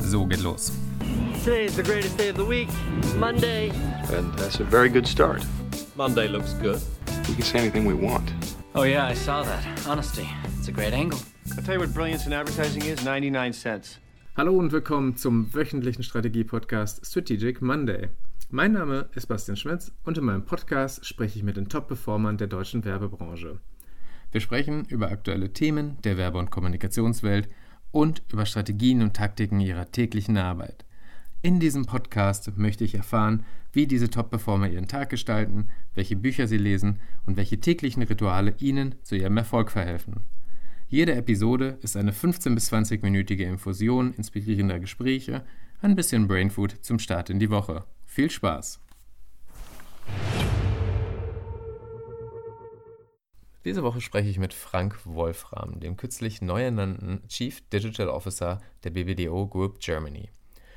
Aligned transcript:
So 0.00 0.26
geht 0.26 0.42
los. 0.42 0.72
Today 1.44 1.66
is 1.66 1.76
the 1.76 1.82
greatest 1.82 2.18
day 2.18 2.28
of 2.28 2.36
the 2.36 2.44
week, 2.44 2.68
Monday. 3.16 3.70
And 4.12 4.34
that's 4.36 4.58
a 4.58 4.64
very 4.64 4.88
good 4.88 5.06
start. 5.06 5.44
Monday 5.94 6.26
looks 6.26 6.54
good. 6.54 6.80
We 7.28 7.34
can 7.34 7.42
say 7.42 7.60
anything 7.60 7.86
we 7.86 7.94
want. 7.94 8.32
Oh, 8.74 8.82
yeah, 8.82 9.06
I 9.06 9.14
saw 9.14 9.44
that. 9.44 9.64
Honesty. 9.86 10.28
It's 10.58 10.66
a 10.66 10.72
great 10.72 10.92
angle. 10.92 11.20
I'll 11.56 11.62
tell 11.62 11.74
you 11.74 11.80
what 11.80 11.94
brilliance 11.94 12.26
in 12.26 12.32
advertising 12.32 12.84
is 12.84 13.04
99 13.04 13.52
cents. 13.52 14.00
Hallo 14.36 14.58
und 14.58 14.72
willkommen 14.72 15.16
zum 15.16 15.54
wöchentlichen 15.54 16.02
Strategie-Podcast 16.02 17.06
Strategic 17.06 17.62
Monday. 17.62 18.08
Mein 18.50 18.72
Name 18.72 19.08
ist 19.14 19.26
Bastian 19.28 19.56
Schmitz 19.56 19.92
und 20.04 20.18
in 20.18 20.24
meinem 20.24 20.44
Podcast 20.44 21.06
spreche 21.06 21.38
ich 21.38 21.44
mit 21.44 21.56
den 21.56 21.68
Top-Performern 21.68 22.38
der 22.38 22.48
deutschen 22.48 22.84
Werbebranche. 22.84 23.60
Wir 24.32 24.40
sprechen 24.40 24.84
über 24.86 25.12
aktuelle 25.12 25.52
Themen 25.52 25.96
der 26.02 26.16
Werbe- 26.16 26.38
und 26.38 26.50
Kommunikationswelt 26.50 27.48
und 27.94 28.22
über 28.32 28.44
Strategien 28.44 29.02
und 29.02 29.14
Taktiken 29.14 29.60
ihrer 29.60 29.90
täglichen 29.90 30.36
Arbeit. 30.36 30.84
In 31.42 31.60
diesem 31.60 31.86
Podcast 31.86 32.56
möchte 32.56 32.82
ich 32.82 32.96
erfahren, 32.96 33.44
wie 33.72 33.86
diese 33.86 34.10
Top-Performer 34.10 34.68
ihren 34.68 34.88
Tag 34.88 35.10
gestalten, 35.10 35.68
welche 35.94 36.16
Bücher 36.16 36.48
sie 36.48 36.56
lesen 36.56 36.98
und 37.24 37.36
welche 37.36 37.60
täglichen 37.60 38.02
Rituale 38.02 38.54
ihnen 38.58 38.96
zu 39.02 39.14
ihrem 39.14 39.36
Erfolg 39.36 39.70
verhelfen. 39.70 40.22
Jede 40.88 41.14
Episode 41.14 41.78
ist 41.82 41.96
eine 41.96 42.12
15- 42.12 42.54
bis 42.54 42.72
20-minütige 42.72 43.44
Infusion 43.44 44.12
inspirierender 44.14 44.80
Gespräche, 44.80 45.44
ein 45.80 45.94
bisschen 45.94 46.26
Brainfood 46.26 46.72
zum 46.82 46.98
Start 46.98 47.30
in 47.30 47.38
die 47.38 47.50
Woche. 47.50 47.84
Viel 48.06 48.30
Spaß! 48.30 48.80
Diese 53.64 53.82
Woche 53.82 54.02
spreche 54.02 54.28
ich 54.28 54.38
mit 54.38 54.52
Frank 54.52 54.98
Wolfram, 55.06 55.80
dem 55.80 55.96
kürzlich 55.96 56.42
neu 56.42 56.64
ernannten 56.64 57.26
Chief 57.28 57.66
Digital 57.70 58.10
Officer 58.10 58.60
der 58.84 58.90
BBDO 58.90 59.46
Group 59.46 59.80
Germany. 59.80 60.28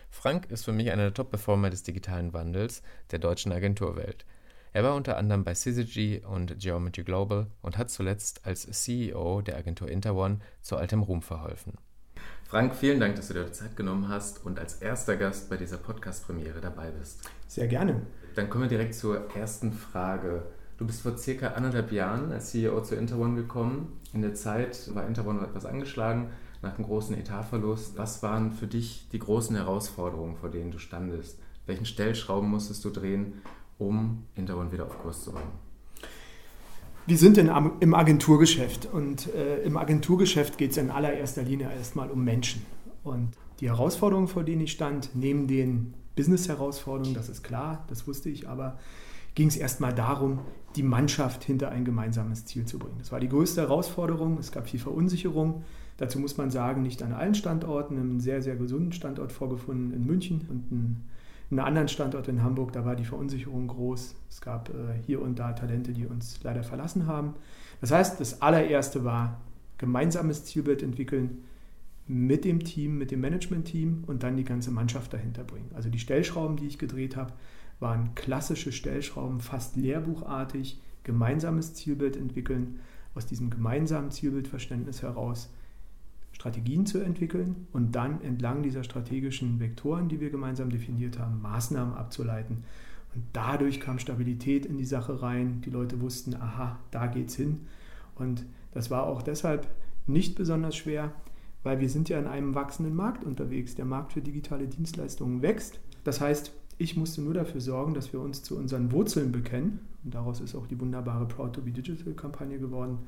Frank 0.09 0.49
ist 0.49 0.63
für 0.63 0.71
mich 0.71 0.89
einer 0.89 1.03
der 1.03 1.13
Top-Performer 1.13 1.69
des 1.69 1.83
digitalen 1.83 2.31
Wandels 2.31 2.81
der 3.11 3.19
deutschen 3.19 3.51
Agenturwelt. 3.51 4.25
Er 4.71 4.85
war 4.85 4.95
unter 4.95 5.17
anderem 5.17 5.43
bei 5.43 5.53
Syzygy 5.53 6.23
und 6.25 6.59
Geometry 6.59 7.03
Global 7.03 7.47
und 7.61 7.77
hat 7.77 7.89
zuletzt 7.89 8.45
als 8.45 8.61
CEO 8.61 9.41
der 9.41 9.57
Agentur 9.57 9.89
Interone 9.89 10.39
zu 10.61 10.77
altem 10.77 11.03
Ruhm 11.03 11.21
verholfen. 11.21 11.73
Frank, 12.45 12.73
vielen 12.73 13.01
Dank, 13.01 13.17
dass 13.17 13.27
du 13.27 13.33
dir 13.33 13.51
Zeit 13.51 13.75
genommen 13.75 14.07
hast 14.07 14.45
und 14.45 14.59
als 14.59 14.75
erster 14.75 15.17
Gast 15.17 15.49
bei 15.49 15.57
dieser 15.57 15.77
Podcast-Premiere 15.77 16.61
dabei 16.61 16.91
bist. 16.91 17.29
Sehr 17.47 17.67
gerne. 17.67 18.03
Dann 18.35 18.49
kommen 18.49 18.63
wir 18.63 18.69
direkt 18.69 18.95
zur 18.95 19.29
ersten 19.35 19.73
Frage. 19.73 20.43
Du 20.77 20.85
bist 20.85 21.01
vor 21.01 21.17
circa 21.17 21.47
anderthalb 21.47 21.91
Jahren 21.91 22.31
als 22.31 22.51
CEO 22.51 22.81
zu 22.81 22.95
Interone 22.95 23.35
gekommen. 23.35 23.99
In 24.13 24.21
der 24.21 24.35
Zeit 24.35 24.93
war 24.93 25.07
Interone 25.07 25.41
etwas 25.41 25.65
angeschlagen 25.65 26.29
nach 26.61 26.77
einem 26.77 26.85
großen 26.85 27.17
Etatverlust. 27.17 27.97
Was 27.97 28.21
waren 28.21 28.51
für 28.51 28.67
dich 28.67 29.07
die 29.11 29.17
großen 29.17 29.55
Herausforderungen, 29.55 30.35
vor 30.35 30.49
denen 30.49 30.69
du 30.69 30.77
standest? 30.77 31.39
Welchen 31.65 31.85
Stellschrauben 31.85 32.47
musstest 32.47 32.85
du 32.85 32.91
drehen, 32.91 33.41
um 33.79 34.23
Interone 34.35 34.71
wieder 34.71 34.85
auf 34.85 34.99
Kurs 34.99 35.23
zu 35.23 35.31
bringen? 35.31 35.51
Wir 37.07 37.17
sind 37.17 37.39
in, 37.39 37.49
im 37.79 37.95
Agenturgeschäft 37.95 38.85
und 38.85 39.33
äh, 39.33 39.63
im 39.63 39.77
Agenturgeschäft 39.77 40.59
geht 40.59 40.71
es 40.71 40.77
in 40.77 40.91
allererster 40.91 41.41
Linie 41.41 41.71
erstmal 41.75 42.11
um 42.11 42.23
Menschen. 42.23 42.63
Und 43.03 43.29
die 43.61 43.69
Herausforderungen, 43.69 44.27
vor 44.27 44.43
denen 44.43 44.61
ich 44.61 44.73
stand, 44.73 45.09
neben 45.15 45.47
den 45.47 45.95
Business-Herausforderungen, 46.15 47.15
das 47.15 47.29
ist 47.29 47.43
klar, 47.43 47.85
das 47.87 48.07
wusste 48.07 48.29
ich, 48.29 48.47
aber 48.47 48.77
ging 49.37 49.47
es 49.47 49.55
erstmal 49.55 49.93
darum, 49.93 50.39
die 50.77 50.83
Mannschaft 50.83 51.43
hinter 51.43 51.69
ein 51.69 51.83
gemeinsames 51.83 52.45
Ziel 52.45 52.65
zu 52.65 52.77
bringen. 52.77 52.97
Das 52.99 53.11
war 53.11 53.19
die 53.19 53.29
größte 53.29 53.61
Herausforderung. 53.61 54.37
Es 54.37 54.51
gab 54.51 54.69
viel 54.69 54.79
Verunsicherung. 54.79 55.63
Dazu 55.97 56.19
muss 56.19 56.37
man 56.37 56.51
sagen, 56.51 56.83
nicht 56.83 57.01
an 57.01 57.13
allen 57.13 57.33
Standorten, 57.33 57.97
einen 57.97 58.19
sehr, 58.19 58.41
sehr 58.41 58.55
gesunden 58.55 58.91
Standort 58.91 59.31
vorgefunden 59.31 59.91
in 59.91 60.05
München 60.05 60.45
und 60.49 60.71
einen, 60.71 61.09
einen 61.49 61.59
anderen 61.59 61.87
Standort 61.87 62.27
in 62.27 62.43
Hamburg. 62.43 62.71
Da 62.71 62.85
war 62.85 62.95
die 62.95 63.05
Verunsicherung 63.05 63.67
groß. 63.67 64.15
Es 64.29 64.41
gab 64.41 64.69
äh, 64.69 64.73
hier 65.05 65.21
und 65.21 65.39
da 65.39 65.53
Talente, 65.53 65.91
die 65.93 66.05
uns 66.05 66.39
leider 66.43 66.63
verlassen 66.63 67.07
haben. 67.07 67.33
Das 67.81 67.91
heißt, 67.91 68.19
das 68.19 68.41
allererste 68.41 69.03
war 69.03 69.41
gemeinsames 69.79 70.45
Zielbild 70.45 70.83
entwickeln 70.83 71.43
mit 72.07 72.45
dem 72.45 72.63
Team, 72.63 72.97
mit 72.97 73.11
dem 73.11 73.21
Management-Team 73.21 74.03
und 74.07 74.23
dann 74.23 74.37
die 74.37 74.43
ganze 74.43 74.71
Mannschaft 74.71 75.11
dahinter 75.13 75.43
bringen. 75.43 75.69
Also 75.75 75.89
die 75.89 75.99
Stellschrauben, 75.99 76.55
die 76.55 76.67
ich 76.67 76.77
gedreht 76.77 77.15
habe, 77.15 77.33
waren 77.79 78.15
klassische 78.15 78.71
Stellschrauben, 78.71 79.39
fast 79.39 79.75
lehrbuchartig, 79.75 80.81
gemeinsames 81.03 81.73
Zielbild 81.73 82.17
entwickeln, 82.17 82.79
aus 83.15 83.25
diesem 83.25 83.49
gemeinsamen 83.49 84.11
Zielbildverständnis 84.11 85.01
heraus 85.01 85.49
Strategien 86.31 86.85
zu 86.85 86.99
entwickeln 86.99 87.67
und 87.73 87.93
dann 87.93 88.21
entlang 88.21 88.61
dieser 88.61 88.83
strategischen 88.83 89.59
Vektoren, 89.59 90.07
die 90.07 90.19
wir 90.19 90.29
gemeinsam 90.29 90.69
definiert 90.69 91.17
haben, 91.17 91.41
Maßnahmen 91.41 91.95
abzuleiten. 91.95 92.63
Und 93.15 93.23
dadurch 93.33 93.79
kam 93.79 93.97
Stabilität 93.97 94.67
in 94.67 94.77
die 94.77 94.85
Sache 94.85 95.23
rein. 95.23 95.61
Die 95.61 95.71
Leute 95.71 95.99
wussten, 95.99 96.35
aha, 96.35 96.77
da 96.91 97.07
geht's 97.07 97.35
hin. 97.35 97.61
Und 98.13 98.45
das 98.71 98.91
war 98.91 99.07
auch 99.07 99.23
deshalb 99.23 99.67
nicht 100.05 100.35
besonders 100.35 100.75
schwer, 100.75 101.11
weil 101.63 101.79
wir 101.79 101.89
sind 101.89 102.07
ja 102.07 102.19
in 102.19 102.27
einem 102.27 102.53
wachsenden 102.53 102.95
Markt 102.95 103.23
unterwegs. 103.23 103.73
Der 103.73 103.85
Markt 103.85 104.13
für 104.13 104.21
digitale 104.21 104.67
Dienstleistungen 104.67 105.41
wächst. 105.41 105.79
Das 106.03 106.21
heißt, 106.21 106.51
ich 106.77 106.95
musste 106.95 107.21
nur 107.21 107.33
dafür 107.33 107.61
sorgen, 107.61 107.93
dass 107.93 108.13
wir 108.13 108.21
uns 108.21 108.43
zu 108.43 108.57
unseren 108.57 108.91
Wurzeln 108.91 109.31
bekennen. 109.31 109.79
Und 110.03 110.13
daraus 110.13 110.39
ist 110.39 110.55
auch 110.55 110.67
die 110.67 110.79
wunderbare 110.79 111.27
Proud 111.27 111.53
to 111.53 111.61
be 111.61 111.71
Digital 111.71 112.13
Kampagne 112.13 112.59
geworden, 112.59 112.99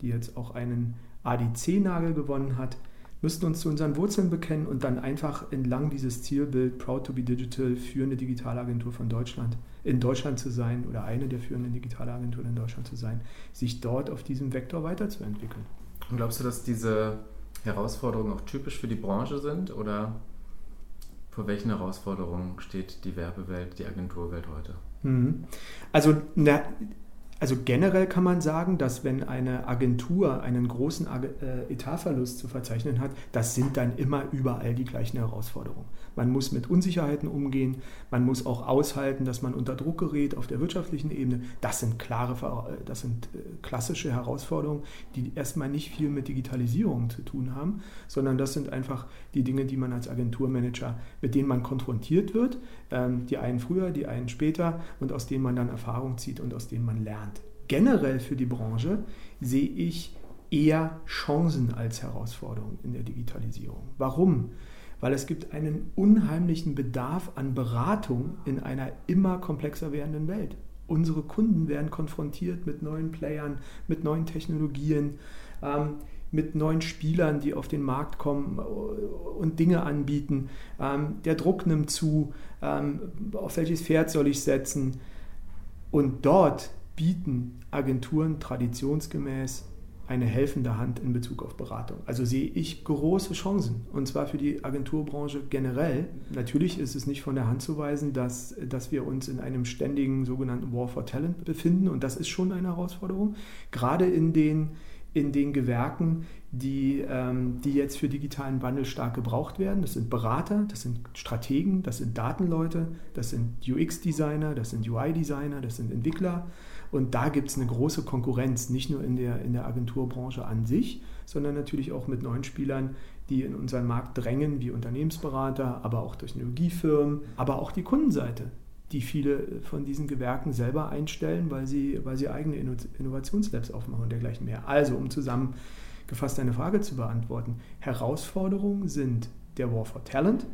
die 0.00 0.08
jetzt 0.08 0.36
auch 0.36 0.54
einen 0.54 0.94
ADC-Nagel 1.22 2.14
gewonnen 2.14 2.56
hat. 2.56 2.76
Müssten 3.20 3.46
uns 3.46 3.60
zu 3.60 3.68
unseren 3.68 3.96
Wurzeln 3.96 4.30
bekennen 4.30 4.66
und 4.66 4.82
dann 4.82 4.98
einfach 4.98 5.52
entlang 5.52 5.90
dieses 5.90 6.22
Zielbild 6.22 6.78
Proud 6.78 7.06
to 7.06 7.12
be 7.12 7.22
Digital 7.22 7.76
führende 7.76 8.16
Digitalagentur 8.16 8.92
von 8.92 9.08
Deutschland 9.08 9.56
in 9.84 10.00
Deutschland 10.00 10.38
zu 10.38 10.50
sein 10.50 10.84
oder 10.88 11.04
eine 11.04 11.28
der 11.28 11.38
führenden 11.38 11.72
Digitalagenturen 11.72 12.48
in 12.48 12.56
Deutschland 12.56 12.88
zu 12.88 12.96
sein, 12.96 13.20
sich 13.52 13.80
dort 13.80 14.10
auf 14.10 14.22
diesem 14.22 14.52
Vektor 14.52 14.82
weiterzuentwickeln. 14.82 15.64
Und 16.10 16.16
glaubst 16.16 16.40
du, 16.40 16.44
dass 16.44 16.64
diese 16.64 17.18
Herausforderungen 17.64 18.32
auch 18.32 18.40
typisch 18.40 18.78
für 18.78 18.88
die 18.88 18.96
Branche 18.96 19.38
sind 19.38 19.72
oder 19.72 20.16
vor 21.32 21.46
welchen 21.46 21.70
Herausforderungen 21.70 22.60
steht 22.60 23.04
die 23.04 23.16
Werbewelt, 23.16 23.78
die 23.78 23.86
Agenturwelt 23.86 24.46
heute? 24.54 24.74
Mhm. 25.02 25.44
Also, 25.90 26.20
na, 26.34 26.62
also 27.42 27.56
generell 27.64 28.06
kann 28.06 28.22
man 28.22 28.40
sagen, 28.40 28.78
dass 28.78 29.02
wenn 29.02 29.24
eine 29.24 29.66
Agentur 29.66 30.44
einen 30.44 30.68
großen 30.68 31.08
äh, 31.08 31.72
Etatverlust 31.72 32.38
zu 32.38 32.46
verzeichnen 32.46 33.00
hat, 33.00 33.10
das 33.32 33.56
sind 33.56 33.76
dann 33.76 33.96
immer 33.96 34.26
überall 34.30 34.76
die 34.76 34.84
gleichen 34.84 35.18
Herausforderungen. 35.18 35.86
Man 36.14 36.30
muss 36.30 36.52
mit 36.52 36.70
Unsicherheiten 36.70 37.28
umgehen, 37.28 37.78
man 38.12 38.24
muss 38.24 38.46
auch 38.46 38.68
aushalten, 38.68 39.24
dass 39.24 39.42
man 39.42 39.54
unter 39.54 39.74
Druck 39.74 39.98
gerät 39.98 40.36
auf 40.36 40.46
der 40.46 40.60
wirtschaftlichen 40.60 41.10
Ebene. 41.10 41.42
Das 41.60 41.80
sind 41.80 41.98
klare, 41.98 42.34
äh, 42.70 42.84
das 42.84 43.00
sind 43.00 43.28
äh, 43.34 43.38
klassische 43.60 44.12
Herausforderungen, 44.12 44.84
die 45.16 45.32
erstmal 45.34 45.68
nicht 45.68 45.90
viel 45.90 46.10
mit 46.10 46.28
Digitalisierung 46.28 47.10
zu 47.10 47.22
tun 47.22 47.56
haben, 47.56 47.82
sondern 48.06 48.38
das 48.38 48.52
sind 48.52 48.72
einfach 48.72 49.06
die 49.34 49.42
Dinge, 49.42 49.64
die 49.64 49.76
man 49.76 49.92
als 49.92 50.08
Agenturmanager, 50.08 50.96
mit 51.20 51.34
denen 51.34 51.48
man 51.48 51.64
konfrontiert 51.64 52.34
wird, 52.34 52.58
die 53.26 53.38
einen 53.38 53.58
früher, 53.58 53.90
die 53.90 54.06
einen 54.06 54.28
später 54.28 54.80
und 55.00 55.12
aus 55.12 55.26
denen 55.26 55.42
man 55.42 55.56
dann 55.56 55.68
Erfahrung 55.68 56.18
zieht 56.18 56.40
und 56.40 56.54
aus 56.54 56.68
denen 56.68 56.84
man 56.84 57.04
lernt. 57.04 57.40
Generell 57.68 58.20
für 58.20 58.36
die 58.36 58.46
Branche 58.46 58.98
sehe 59.40 59.68
ich 59.68 60.16
eher 60.50 61.00
Chancen 61.06 61.72
als 61.72 62.02
Herausforderungen 62.02 62.78
in 62.82 62.92
der 62.92 63.02
Digitalisierung. 63.02 63.88
Warum? 63.98 64.50
weil 65.02 65.12
es 65.12 65.26
gibt 65.26 65.52
einen 65.52 65.90
unheimlichen 65.96 66.76
Bedarf 66.76 67.32
an 67.34 67.54
Beratung 67.54 68.38
in 68.44 68.60
einer 68.60 68.92
immer 69.08 69.38
komplexer 69.38 69.90
werdenden 69.92 70.28
Welt. 70.28 70.56
Unsere 70.86 71.22
Kunden 71.22 71.66
werden 71.66 71.90
konfrontiert 71.90 72.66
mit 72.66 72.82
neuen 72.82 73.10
Playern, 73.10 73.58
mit 73.88 74.04
neuen 74.04 74.26
Technologien, 74.26 75.18
ähm, 75.60 75.96
mit 76.32 76.54
neuen 76.54 76.80
Spielern, 76.80 77.40
die 77.40 77.54
auf 77.54 77.68
den 77.68 77.82
Markt 77.82 78.18
kommen 78.18 78.58
und 78.58 79.58
Dinge 79.58 79.82
anbieten. 79.82 80.48
Ähm, 80.80 81.16
der 81.24 81.34
Druck 81.34 81.66
nimmt 81.66 81.90
zu, 81.90 82.32
ähm, 82.60 83.00
auf 83.34 83.56
welches 83.56 83.82
Pferd 83.82 84.10
soll 84.10 84.26
ich 84.26 84.42
setzen? 84.42 85.00
Und 85.90 86.24
dort 86.24 86.70
bieten 86.96 87.60
Agenturen 87.70 88.40
traditionsgemäß 88.40 89.66
eine 90.08 90.26
helfende 90.26 90.78
Hand 90.78 90.98
in 90.98 91.12
Bezug 91.12 91.42
auf 91.42 91.56
Beratung. 91.56 91.98
Also 92.06 92.24
sehe 92.24 92.46
ich 92.46 92.84
große 92.84 93.34
Chancen 93.34 93.86
und 93.92 94.06
zwar 94.06 94.26
für 94.26 94.36
die 94.36 94.62
Agenturbranche 94.64 95.40
generell. 95.48 96.08
Natürlich 96.34 96.78
ist 96.78 96.94
es 96.94 97.06
nicht 97.06 97.22
von 97.22 97.34
der 97.34 97.46
Hand 97.46 97.62
zu 97.62 97.78
weisen, 97.78 98.12
dass, 98.12 98.54
dass 98.68 98.92
wir 98.92 99.06
uns 99.06 99.28
in 99.28 99.40
einem 99.40 99.64
ständigen 99.64 100.24
sogenannten 100.24 100.72
War 100.72 100.88
for 100.88 101.06
Talent 101.06 101.44
befinden 101.44 101.88
und 101.88 102.04
das 102.04 102.16
ist 102.16 102.28
schon 102.28 102.52
eine 102.52 102.68
Herausforderung, 102.68 103.36
gerade 103.70 104.06
in 104.06 104.32
den, 104.32 104.70
in 105.14 105.32
den 105.32 105.52
Gewerken, 105.52 106.26
die, 106.50 107.00
ähm, 107.08 107.60
die 107.62 107.72
jetzt 107.72 107.98
für 107.98 108.08
digitalen 108.08 108.60
Wandel 108.62 108.84
stark 108.84 109.14
gebraucht 109.14 109.58
werden. 109.58 109.80
Das 109.80 109.94
sind 109.94 110.10
Berater, 110.10 110.66
das 110.68 110.82
sind 110.82 111.00
Strategen, 111.14 111.82
das 111.82 111.98
sind 111.98 112.16
Datenleute, 112.16 112.88
das 113.14 113.30
sind 113.30 113.56
UX-Designer, 113.66 114.54
das 114.54 114.70
sind 114.70 114.88
UI-Designer, 114.88 115.60
das 115.60 115.76
sind 115.76 115.90
Entwickler 115.90 116.46
Und 116.90 117.14
da 117.14 117.30
gibt 117.30 117.48
es 117.48 117.56
eine 117.56 117.66
große 117.66 118.02
Konkurrenz, 118.02 118.68
nicht 118.68 118.90
nur 118.90 119.02
in 119.02 119.16
der, 119.16 119.40
in 119.42 119.54
der 119.54 119.66
Agenturbranche 119.66 120.44
an 120.44 120.66
sich, 120.66 121.02
sondern 121.24 121.54
natürlich 121.54 121.92
auch 121.92 122.06
mit 122.06 122.22
neuen 122.22 122.44
Spielern, 122.44 122.96
die 123.30 123.42
in 123.42 123.54
unseren 123.54 123.86
Markt 123.86 124.18
drängen, 124.18 124.60
wie 124.60 124.70
Unternehmensberater, 124.70 125.80
aber 125.84 126.02
auch 126.02 126.16
Technologiefirmen, 126.16 127.22
aber 127.36 127.60
auch 127.60 127.72
die 127.72 127.82
Kundenseite, 127.82 128.50
die 128.92 129.00
viele 129.00 129.60
von 129.62 129.84
diesen 129.84 130.06
Gewerken 130.06 130.52
selber 130.52 130.90
einstellen, 130.90 131.50
weil 131.50 131.66
sie, 131.66 132.00
weil 132.04 132.16
sie 132.16 132.28
eigene 132.28 132.56
Innovationslabs 132.98 133.70
aufmachen 133.70 134.04
und 134.04 134.12
dergleichen 134.12 134.44
mehr. 134.44 134.68
Also, 134.68 134.96
um 134.96 135.10
zusammengefasst 135.10 136.38
eine 136.38 136.52
Frage 136.52 136.80
zu 136.80 136.96
beantworten, 136.96 137.56
Herausforderungen 137.80 138.88
sind 138.88 139.28
der 139.56 139.72
War 139.72 139.84
for 139.84 140.04
Talent, 140.04 140.46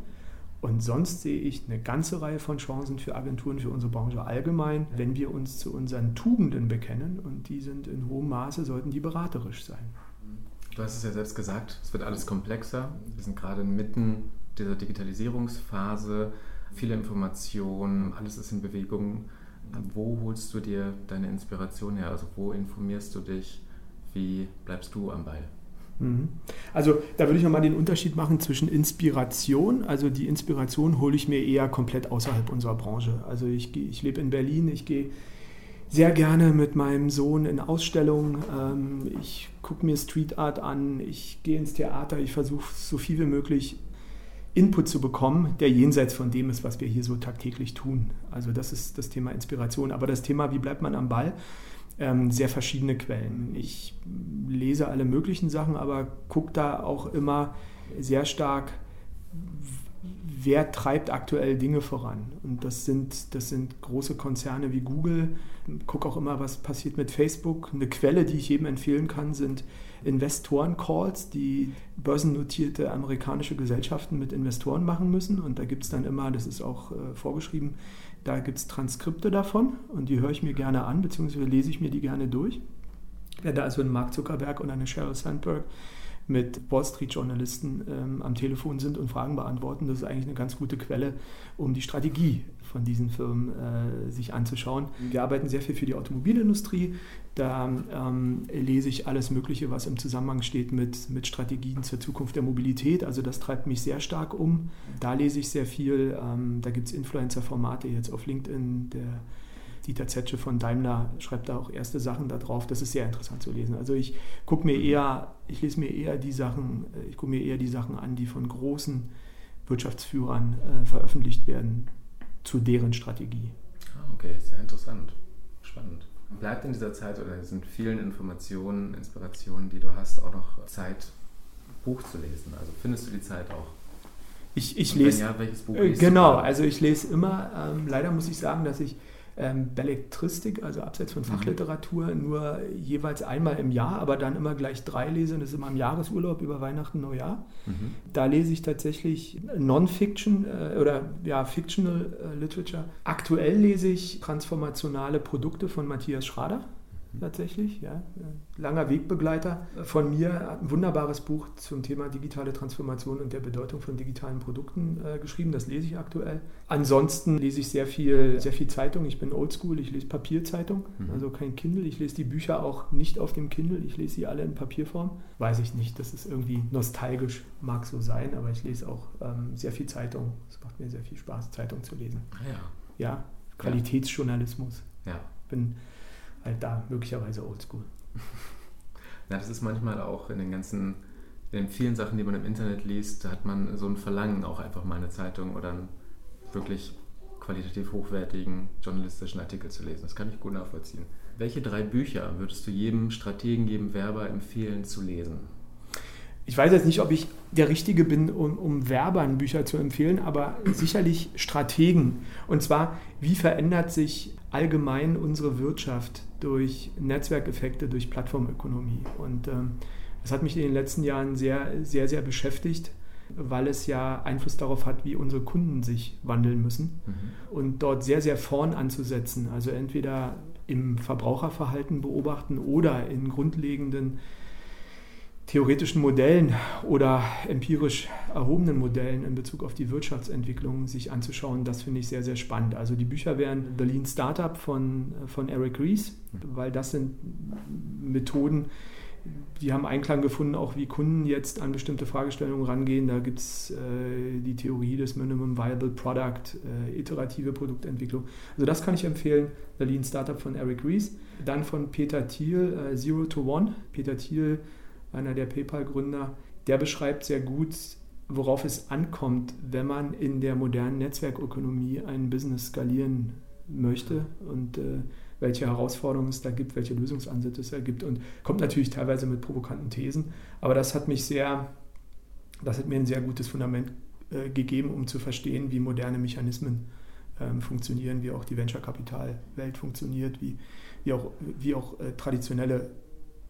und 0.61 0.83
sonst 0.83 1.23
sehe 1.23 1.41
ich 1.41 1.63
eine 1.69 1.81
ganze 1.81 2.21
Reihe 2.21 2.41
von 2.41 2.59
Chancen 2.59 2.99
für 2.99 3.15
Agenturen, 3.15 3.61
für 3.61 3.71
unsere 3.71 3.93
Branche 3.93 4.25
allgemein, 4.25 4.89
wenn 4.97 5.15
wir 5.15 5.33
uns 5.33 5.59
zu 5.59 5.73
unseren 5.73 6.17
Tugenden 6.17 6.67
bekennen. 6.67 7.21
Und 7.21 7.49
die 7.49 7.61
sind 7.61 7.87
in 7.87 8.09
hohem 8.09 8.29
Maße, 8.29 8.65
sollten 8.65 8.91
die 8.91 8.99
beraterisch 8.99 9.65
sein. 9.65 9.79
Du 10.75 10.83
hast 10.83 10.97
es 10.97 11.05
ja 11.05 11.13
selbst 11.13 11.37
gesagt, 11.37 11.79
es 11.83 11.93
wird 11.93 12.03
alles 12.03 12.27
komplexer. 12.27 12.89
Wir 13.15 13.23
sind 13.23 13.37
gerade 13.37 13.63
mitten 13.63 14.31
dieser 14.59 14.75
Digitalisierungsphase, 14.75 16.33
viele 16.75 16.95
Informationen, 16.95 18.13
alles 18.13 18.39
ist 18.39 18.53
in 18.53 18.63
Bewegung. 18.63 19.25
Wo 19.95 20.19
holst 20.25 20.53
du 20.55 20.61
dir 20.61 20.95
deine 21.07 21.29
Inspiration 21.29 21.97
her? 21.97 22.11
Also 22.11 22.27
wo 22.37 22.53
informierst 22.53 23.15
du 23.15 23.21
dich? 23.21 23.61
Wie 24.15 24.49
bleibst 24.65 24.95
du 24.95 25.11
am 25.11 25.25
Ball? 25.25 25.43
Mhm. 25.99 26.29
Also 26.73 27.03
da 27.17 27.27
würde 27.27 27.39
ich 27.39 27.45
nochmal 27.45 27.61
den 27.61 27.75
Unterschied 27.75 28.17
machen 28.17 28.41
zwischen 28.41 28.69
Inspiration. 28.69 29.85
Also 29.85 30.11
die 30.11 30.27
Inspiration 30.27 31.01
hole 31.01 31.17
ich 31.17 31.29
mir 31.29 31.45
eher 31.45 31.69
komplett 31.69 32.11
außerhalb 32.11 32.51
unserer 32.51 32.77
Branche. 32.77 33.25
Also 33.29 33.47
ich, 33.47 33.77
ich 33.77 34.03
lebe 34.03 34.21
in 34.21 34.31
Berlin, 34.31 34.69
ich 34.69 34.85
gehe 34.85 35.11
sehr 35.89 36.11
gerne 36.11 36.53
mit 36.53 36.77
meinem 36.77 37.11
Sohn 37.11 37.47
in 37.47 37.61
Ausstellungen. 37.61 38.39
Ähm, 38.57 39.11
ich 39.21 39.49
gucke 39.63 39.85
mir 39.85 39.97
Street 39.97 40.39
Art 40.39 40.59
an, 40.59 41.01
ich 41.01 41.41
gehe 41.43 41.59
ins 41.59 41.75
Theater, 41.75 42.19
ich 42.19 42.33
versuche 42.33 42.65
so 42.75 42.99
viel 42.99 43.19
wie 43.19 43.27
möglich 43.27 43.77
Input 44.59 44.89
zu 44.89 45.01
bekommen, 45.01 45.55
der 45.61 45.71
jenseits 45.71 46.13
von 46.15 46.31
dem 46.31 46.51
ist, 46.51 46.65
was 46.65 46.81
wir 46.81 46.89
hier 46.89 47.05
so 47.05 47.17
tagtäglich 47.17 47.75
tun. 47.75 48.11
Also 48.31 48.51
das 48.51 48.73
ist 48.73 48.99
das 48.99 49.09
Thema 49.09 49.31
Inspiration. 49.31 49.93
Aber 49.93 50.07
das 50.07 50.23
Thema, 50.23 50.53
wie 50.53 50.59
bleibt 50.59 50.83
man 50.83 50.95
am 50.97 51.09
Ball? 51.09 51.33
Ähm, 51.99 52.31
sehr 52.31 52.49
verschiedene 52.49 52.97
Quellen. 52.99 53.55
Ich 53.55 53.95
lese 54.49 54.89
alle 54.89 55.05
möglichen 55.05 55.49
Sachen, 55.49 55.77
aber 55.77 56.09
gucke 56.29 56.53
da 56.53 56.81
auch 56.83 57.13
immer 57.13 57.55
sehr 58.01 58.25
stark, 58.25 58.73
wer 60.43 60.73
treibt 60.73 61.11
aktuell 61.11 61.57
Dinge 61.57 61.81
voran. 61.81 62.33
Und 62.43 62.65
das 62.65 62.85
sind, 62.85 63.35
das 63.35 63.49
sind 63.49 63.81
große 63.81 64.17
Konzerne 64.17 64.73
wie 64.73 64.81
Google. 64.81 65.37
Gucke 65.87 66.09
auch 66.09 66.17
immer, 66.17 66.41
was 66.41 66.57
passiert 66.57 66.97
mit 66.97 67.11
Facebook. 67.11 67.71
Eine 67.73 67.89
Quelle, 67.89 68.25
die 68.25 68.39
ich 68.39 68.49
jedem 68.49 68.67
empfehlen 68.67 69.07
kann, 69.07 69.35
sind 69.35 69.65
Investoren-Calls, 70.05 71.31
die 71.31 71.73
börsennotierte 71.97 72.91
amerikanische 72.91 73.57
Gesellschaften 73.57 74.19
mit 74.19 74.33
Investoren 74.33 74.85
machen 74.85 75.11
müssen. 75.11 75.41
Und 75.41 75.59
da 75.59 75.65
gibt 75.65 75.85
es 75.85 75.91
dann 75.91 76.05
immer, 76.05 76.31
das 76.31 76.47
ist 76.47 76.63
auch 76.63 76.93
äh, 76.93 77.15
vorgeschrieben, 77.15 77.75
da 78.25 78.41
gibt 78.41 78.59
es 78.59 78.67
Transkripte 78.67 79.31
davon 79.31 79.75
und 79.89 80.09
die 80.09 80.21
höre 80.21 80.31
ich 80.31 80.43
mir 80.43 80.53
gerne 80.53 80.85
an, 80.85 81.03
beziehungsweise 81.03 81.45
lese 81.45 81.71
ich 81.71 81.81
mir 81.81 81.91
die 81.91 82.01
gerne 82.01 82.29
durch. 82.29 82.61
Wenn 83.43 83.55
da 83.55 83.63
also 83.63 83.81
ein 83.81 83.91
Mark 83.91 84.13
Zuckerberg 84.13 84.61
und 84.61 84.71
eine 84.71 84.87
Sheryl 84.87 85.15
Sandberg 85.15 85.65
mit 86.29 86.61
Wall 86.71 86.85
Street-Journalisten 86.85 87.83
ähm, 87.89 88.23
am 88.23 88.35
Telefon 88.35 88.79
sind 88.79 88.99
und 88.99 89.09
Fragen 89.09 89.37
beantworten. 89.37 89.87
Das 89.87 89.99
ist 89.99 90.05
eigentlich 90.05 90.27
eine 90.27 90.35
ganz 90.35 90.57
gute 90.57 90.77
Quelle, 90.77 91.15
um 91.57 91.75
die 91.75 91.83
Strategie 91.83 92.45
von 92.69 92.85
diesen 92.85 93.09
Firmen 93.09 93.49
äh, 93.49 94.11
sich 94.13 94.35
anzuschauen. 94.35 94.89
Wir 95.11 95.23
arbeiten 95.23 95.49
sehr 95.49 95.63
viel 95.63 95.75
für 95.75 95.87
die 95.87 95.95
Automobilindustrie. 95.95 96.95
Da 97.35 97.71
ähm, 97.93 98.43
lese 98.53 98.89
ich 98.89 99.07
alles 99.07 99.31
Mögliche, 99.31 99.71
was 99.71 99.87
im 99.87 99.99
Zusammenhang 99.99 100.43
steht 100.43 100.71
mit, 100.71 101.09
mit 101.09 101.27
Strategien 101.27 101.83
zur 101.83 101.99
Zukunft 101.99 102.37
der 102.37 102.43
Mobilität. 102.43 103.05
Also 103.05 103.23
das 103.23 103.41
treibt 103.41 103.67
mich 103.67 103.81
sehr 103.81 104.01
stark 104.01 104.35
um. 104.35 104.69
Da 105.01 105.15
lese 105.15 105.41
ich 105.41 105.49
sehr 105.49 105.67
viel. 105.67 106.19
Ähm, 106.23 106.61
da 106.61 106.71
gibt 106.71 106.89
es 106.89 106.93
Influencer-Formate 106.93 107.89
jetzt 107.89 108.13
auf 108.13 108.27
LinkedIn. 108.27 108.91
Der 108.91 109.21
Dieter 109.89 110.07
Zetsche 110.07 110.37
von 110.37 110.59
Daimler 110.59 111.09
schreibt 111.19 111.49
da 111.49 111.57
auch 111.57 111.71
erste 111.71 111.99
Sachen 111.99 112.29
da 112.29 112.37
drauf. 112.37 112.67
Das 112.67 112.83
ist 112.83 112.93
sehr 112.93 113.07
interessant 113.07 113.43
zu 113.43 113.51
lesen. 113.51 113.75
Also 113.75 113.95
ich 113.95 114.15
gucke 114.45 114.67
mir 114.67 114.79
eher, 114.79 115.35
ich 115.49 115.63
lese 115.63 115.81
mir 115.81 115.89
eher 115.89 116.19
die 116.19 116.31
Sachen, 116.31 116.85
ich 117.09 117.17
gucke 117.17 117.31
mir 117.31 117.43
eher 117.43 117.57
die 117.57 117.69
Sachen 117.69 117.99
an, 117.99 118.15
die 118.15 118.27
von 118.27 118.47
großen 118.47 119.09
Wirtschaftsführern 119.67 120.57
äh, 120.61 120.85
veröffentlicht 120.85 121.47
werden 121.47 121.89
zu 122.45 122.59
deren 122.59 122.93
Strategie. 122.93 123.51
Ah, 123.97 124.05
okay, 124.13 124.35
sehr 124.39 124.61
interessant. 124.61 125.15
Spannend. 125.63 126.07
Bleibt 126.39 126.67
in 126.67 126.75
dieser 126.75 126.93
Zeit 126.93 127.19
oder 127.19 127.43
sind 127.43 127.65
vielen 127.65 127.99
Informationen, 127.99 128.93
Inspirationen, 128.93 129.71
die 129.71 129.81
du 129.81 129.95
hast, 129.95 130.23
auch 130.23 130.35
noch 130.35 130.67
Zeit, 130.67 131.07
Buch 131.83 132.03
zu 132.03 132.19
lesen? 132.19 132.53
Also 132.61 132.73
findest 132.83 133.07
du 133.07 133.13
die 133.13 133.23
Zeit 133.23 133.51
auch? 133.51 133.69
Ich, 134.55 134.77
ich 134.77 134.95
lese. 134.95 135.23
Ja, 135.23 135.35
welches 135.39 135.61
Buch 135.61 135.77
äh, 135.77 135.93
genau, 135.93 136.35
also 136.35 136.63
ich 136.63 136.83
lese 136.83 137.09
immer. 137.09 137.51
Ähm, 137.57 137.89
leider 137.89 138.11
muss 138.11 138.29
ich 138.29 138.37
sagen, 138.37 138.65
dass 138.65 138.81
ich 138.81 138.97
ähm, 139.39 139.75
Belletristik, 139.75 140.63
also 140.63 140.83
abseits 140.83 141.13
von 141.13 141.23
mhm. 141.23 141.27
Fachliteratur, 141.27 142.15
nur 142.15 142.61
jeweils 142.77 143.23
einmal 143.23 143.59
im 143.59 143.71
Jahr, 143.71 144.01
aber 144.01 144.17
dann 144.17 144.37
immer 144.37 144.55
gleich 144.55 144.85
drei 144.85 145.09
lese. 145.09 145.39
Das 145.39 145.51
ist 145.51 145.55
immer 145.55 145.69
im 145.69 145.77
Jahresurlaub 145.77 146.43
über 146.43 146.61
Weihnachten, 146.61 147.01
Neujahr. 147.01 147.47
Mhm. 147.67 147.95
Da 148.13 148.27
lese 148.27 148.53
ich 148.53 148.63
tatsächlich 148.63 149.41
Non-Fiction 149.57 150.45
äh, 150.45 150.79
oder 150.79 151.11
ja, 151.25 151.45
Fictional 151.45 152.07
äh, 152.33 152.39
Literature. 152.39 152.85
Aktuell 153.05 153.57
lese 153.59 153.89
ich 153.89 154.21
Transformationale 154.21 155.21
Produkte 155.21 155.69
von 155.69 155.87
Matthias 155.87 156.27
Schrader 156.27 156.65
tatsächlich. 157.19 157.81
Ja. 157.81 158.03
Langer 158.57 158.91
Wegbegleiter 158.91 159.67
von 159.85 160.11
mir, 160.11 160.59
ein 160.61 160.71
wunderbares 160.71 161.21
Buch 161.21 161.49
zum 161.57 161.83
Thema 161.83 162.09
digitale 162.09 162.53
Transformation 162.53 163.19
und 163.19 163.33
der 163.33 163.41
Bedeutung 163.41 163.81
von 163.81 163.97
digitalen 163.97 164.39
Produkten 164.39 165.01
äh, 165.05 165.19
geschrieben. 165.19 165.53
Das 165.53 165.67
lese 165.67 165.87
ich 165.87 165.99
aktuell. 165.99 166.41
Ansonsten 166.67 167.39
lese 167.39 167.61
ich 167.61 167.69
sehr 167.69 167.87
viel, 167.87 168.41
sehr 168.41 168.53
viel 168.53 168.67
Zeitung. 168.67 169.05
Ich 169.05 169.19
bin 169.19 169.33
oldschool, 169.33 169.81
ich 169.81 169.91
lese 169.91 170.07
Papierzeitung, 170.07 170.85
mhm. 170.99 171.11
also 171.11 171.31
kein 171.31 171.57
Kindle. 171.57 171.85
Ich 171.85 171.99
lese 171.99 172.17
die 172.17 172.25
Bücher 172.25 172.63
auch 172.63 172.93
nicht 172.93 173.19
auf 173.19 173.33
dem 173.33 173.49
Kindle, 173.49 173.79
ich 173.79 173.97
lese 173.97 174.17
sie 174.17 174.27
alle 174.27 174.43
in 174.43 174.55
Papierform. 174.55 175.23
Weiß 175.39 175.61
ich 175.61 175.75
nicht, 175.75 175.99
das 175.99 176.15
ist 176.15 176.27
irgendwie 176.27 176.63
nostalgisch, 176.71 177.45
mag 177.61 177.87
so 177.87 178.01
sein, 178.01 178.35
aber 178.35 178.51
ich 178.51 178.65
lese 178.65 178.89
auch 178.89 179.09
ähm, 179.21 179.57
sehr 179.57 179.73
viel 179.73 179.87
Zeitung. 179.87 180.33
Es 180.49 180.61
macht 180.63 180.79
mir 180.81 180.89
sehr 180.89 181.03
viel 181.03 181.17
Spaß, 181.17 181.51
Zeitung 181.53 181.83
zu 181.83 181.95
lesen. 181.95 182.23
Ah 182.33 182.49
ja. 182.49 182.61
Ja, 182.99 183.25
Qualitätsjournalismus. 183.59 184.83
Ja. 185.07 185.21
Bin 185.49 185.77
halt 186.49 186.63
da 186.63 186.85
möglicherweise 186.89 187.47
oldschool. 187.47 187.85
Ja, 189.31 189.37
das 189.37 189.51
ist 189.51 189.61
manchmal 189.61 190.01
auch 190.01 190.31
in 190.31 190.39
den 190.39 190.51
ganzen, 190.51 190.95
in 191.53 191.65
den 191.65 191.69
vielen 191.69 191.95
Sachen, 191.95 192.17
die 192.17 192.25
man 192.25 192.35
im 192.35 192.47
Internet 192.47 192.87
liest, 192.87 193.27
hat 193.27 193.45
man 193.45 193.77
so 193.77 193.87
ein 193.87 193.99
Verlangen, 193.99 194.43
auch 194.43 194.59
einfach 194.59 194.85
mal 194.85 194.97
eine 194.97 195.11
Zeitung 195.11 195.55
oder 195.55 195.71
einen 195.71 195.89
wirklich 196.53 196.97
qualitativ 197.39 197.93
hochwertigen 197.93 198.71
journalistischen 198.81 199.41
Artikel 199.41 199.71
zu 199.71 199.85
lesen. 199.85 200.03
Das 200.03 200.17
kann 200.17 200.31
ich 200.31 200.41
gut 200.41 200.55
nachvollziehen. 200.55 201.05
Welche 201.37 201.61
drei 201.61 201.83
Bücher 201.83 202.39
würdest 202.39 202.67
du 202.67 202.71
jedem 202.71 203.11
Strategen, 203.11 203.69
jedem 203.69 203.93
Werber 203.93 204.29
empfehlen 204.31 204.85
zu 204.85 205.03
lesen? 205.03 205.41
ich 206.49 206.57
weiß 206.57 206.73
jetzt 206.73 206.87
nicht, 206.87 207.01
ob 207.01 207.11
ich 207.13 207.29
der 207.53 207.69
Richtige 207.69 208.05
bin, 208.05 208.31
um, 208.31 208.57
um 208.57 208.89
Werbern 208.89 209.37
Bücher 209.37 209.67
zu 209.67 209.77
empfehlen, 209.77 210.19
aber 210.19 210.57
sicherlich 210.73 211.29
Strategen. 211.35 212.21
Und 212.47 212.63
zwar, 212.63 212.97
wie 213.21 213.35
verändert 213.35 213.93
sich 213.93 214.35
allgemein 214.51 215.17
unsere 215.17 215.59
Wirtschaft 215.59 216.23
durch 216.41 216.91
Netzwerkeffekte, 216.99 217.89
durch 217.89 218.11
Plattformökonomie? 218.11 219.03
Und 219.19 219.49
ähm, 219.49 219.73
das 220.23 220.33
hat 220.33 220.43
mich 220.43 220.57
in 220.57 220.63
den 220.63 220.75
letzten 220.75 221.05
Jahren 221.05 221.37
sehr, 221.37 221.85
sehr, 221.85 222.09
sehr 222.09 222.23
beschäftigt, 222.23 222.91
weil 223.37 223.67
es 223.67 223.87
ja 223.87 224.23
Einfluss 224.23 224.57
darauf 224.57 224.87
hat, 224.87 225.05
wie 225.05 225.17
unsere 225.17 225.43
Kunden 225.43 225.83
sich 225.83 226.19
wandeln 226.23 226.63
müssen. 226.63 227.01
Mhm. 227.07 227.13
Und 227.51 227.79
dort 227.83 228.03
sehr, 228.05 228.21
sehr 228.21 228.37
vorn 228.37 228.75
anzusetzen, 228.75 229.49
also 229.53 229.71
entweder 229.71 230.37
im 230.67 230.99
Verbraucherverhalten 230.99 232.01
beobachten 232.01 232.59
oder 232.59 233.09
in 233.09 233.29
grundlegenden 233.29 234.19
theoretischen 235.49 236.03
Modellen 236.03 236.55
oder 236.87 237.25
empirisch 237.49 238.09
erhobenen 238.35 238.79
Modellen 238.79 239.25
in 239.25 239.35
Bezug 239.35 239.65
auf 239.65 239.75
die 239.75 239.91
Wirtschaftsentwicklung 239.91 240.87
sich 240.87 241.11
anzuschauen, 241.11 241.65
das 241.65 241.83
finde 241.83 242.01
ich 242.01 242.09
sehr, 242.09 242.23
sehr 242.23 242.37
spannend. 242.37 242.75
Also 242.75 242.95
die 242.95 243.07
Bücher 243.07 243.39
wären 243.39 243.75
The 243.79 243.85
Lean 243.85 244.05
Startup 244.05 244.57
von, 244.57 245.13
von 245.27 245.49
Eric 245.49 245.81
Ries, 245.81 246.15
weil 246.55 246.71
das 246.71 246.91
sind 246.91 247.15
Methoden, 248.03 248.67
die 249.63 249.73
haben 249.73 249.87
Einklang 249.87 250.21
gefunden, 250.21 250.55
auch 250.55 250.77
wie 250.77 250.87
Kunden 250.87 251.27
jetzt 251.27 251.61
an 251.61 251.73
bestimmte 251.73 252.07
Fragestellungen 252.07 252.65
rangehen. 252.65 253.09
Da 253.09 253.19
gibt 253.19 253.39
es 253.39 253.71
äh, 253.71 253.75
die 254.41 254.55
Theorie 254.55 254.97
des 254.97 255.17
Minimum 255.17 255.57
Viable 255.57 255.91
Product, 255.91 256.59
äh, 256.65 256.99
iterative 256.99 257.53
Produktentwicklung. 257.53 258.25
Also 258.55 258.67
das 258.67 258.83
kann 258.83 258.95
ich 258.95 259.05
empfehlen, 259.05 259.49
The 259.79 259.85
Lean 259.85 260.05
Startup 260.05 260.41
von 260.41 260.55
Eric 260.55 260.85
Ries. 260.85 261.17
Dann 261.45 261.65
von 261.65 261.91
Peter 261.91 262.27
Thiel, 262.29 262.93
äh, 262.93 262.97
Zero 262.97 263.25
to 263.25 263.43
One. 263.43 263.75
Peter 263.93 264.17
Thiel 264.17 264.61
einer 265.13 265.35
der 265.35 265.47
PayPal-Gründer, 265.47 266.37
der 266.67 266.79
beschreibt 266.79 267.25
sehr 267.25 267.41
gut, 267.41 267.75
worauf 268.29 268.65
es 268.65 268.91
ankommt, 268.91 269.55
wenn 269.71 269.87
man 269.87 270.13
in 270.15 270.41
der 270.41 270.55
modernen 270.55 270.99
Netzwerkökonomie 270.99 272.03
ein 272.07 272.29
Business 272.31 272.67
skalieren 272.67 273.33
möchte. 273.69 274.27
Und 274.47 274.79
äh, 274.79 275.01
welche 275.41 275.67
Herausforderungen 275.67 276.31
es 276.31 276.43
da 276.43 276.51
gibt, 276.51 276.75
welche 276.77 276.95
Lösungsansätze 276.95 277.61
es 277.61 277.71
da 277.71 277.79
gibt 277.79 278.03
und 278.03 278.21
kommt 278.43 278.61
natürlich 278.61 278.91
teilweise 278.91 279.27
mit 279.27 279.41
provokanten 279.41 279.91
Thesen. 279.91 280.33
Aber 280.61 280.75
das 280.75 280.95
hat 280.95 281.09
mich 281.09 281.25
sehr, 281.25 281.69
das 282.65 282.79
hat 282.79 282.89
mir 282.89 282.97
ein 282.97 283.07
sehr 283.07 283.21
gutes 283.21 283.49
Fundament 283.49 283.93
äh, 284.31 284.51
gegeben, 284.51 284.91
um 284.91 285.07
zu 285.07 285.19
verstehen, 285.19 285.71
wie 285.71 285.79
moderne 285.79 286.19
Mechanismen 286.19 286.87
ähm, 287.41 287.61
funktionieren, 287.61 288.23
wie 288.23 288.31
auch 288.31 288.45
die 288.45 288.57
Venture-Kapital-Welt 288.57 289.79
funktioniert, 289.79 290.41
wie, 290.43 290.59
wie 291.05 291.13
auch, 291.13 291.31
wie 291.41 291.75
auch 291.75 292.01
äh, 292.01 292.13
traditionelle 292.17 292.91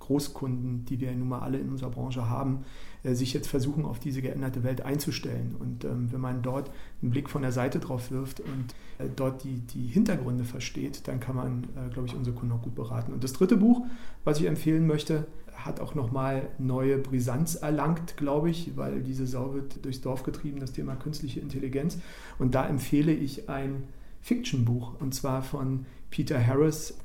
Großkunden, 0.08 0.86
die 0.86 1.00
wir 1.00 1.12
nun 1.12 1.28
mal 1.28 1.40
alle 1.40 1.58
in 1.58 1.68
unserer 1.68 1.90
Branche 1.90 2.28
haben, 2.30 2.64
äh, 3.04 3.14
sich 3.14 3.34
jetzt 3.34 3.46
versuchen, 3.46 3.84
auf 3.84 3.98
diese 3.98 4.22
geänderte 4.22 4.64
Welt 4.64 4.80
einzustellen. 4.80 5.54
Und 5.58 5.84
ähm, 5.84 6.10
wenn 6.10 6.20
man 6.20 6.40
dort 6.40 6.70
einen 7.02 7.10
Blick 7.10 7.28
von 7.28 7.42
der 7.42 7.52
Seite 7.52 7.78
drauf 7.78 8.10
wirft 8.10 8.40
und 8.40 8.74
äh, 8.98 9.08
dort 9.14 9.44
die, 9.44 9.60
die 9.60 9.86
Hintergründe 9.86 10.44
versteht, 10.44 11.06
dann 11.06 11.20
kann 11.20 11.36
man, 11.36 11.64
äh, 11.64 11.90
glaube 11.92 12.08
ich, 12.08 12.14
unsere 12.14 12.34
Kunden 12.34 12.54
auch 12.54 12.62
gut 12.62 12.74
beraten. 12.74 13.12
Und 13.12 13.22
das 13.22 13.34
dritte 13.34 13.58
Buch, 13.58 13.86
was 14.24 14.40
ich 14.40 14.46
empfehlen 14.46 14.86
möchte, 14.86 15.26
hat 15.54 15.80
auch 15.80 15.94
nochmal 15.94 16.48
neue 16.58 16.96
Brisanz 16.96 17.56
erlangt, 17.56 18.16
glaube 18.16 18.48
ich, 18.48 18.76
weil 18.76 19.02
diese 19.02 19.26
Sau 19.26 19.52
wird 19.52 19.84
durchs 19.84 20.00
Dorf 20.00 20.22
getrieben, 20.22 20.58
das 20.58 20.72
Thema 20.72 20.96
künstliche 20.96 21.40
Intelligenz. 21.40 21.98
Und 22.38 22.54
da 22.54 22.66
empfehle 22.66 23.12
ich 23.12 23.50
ein 23.50 23.82
Fiction-Buch, 24.22 25.00
und 25.00 25.14
zwar 25.14 25.42
von 25.42 25.84
Peter 26.10 26.44
Harris, 26.44 26.96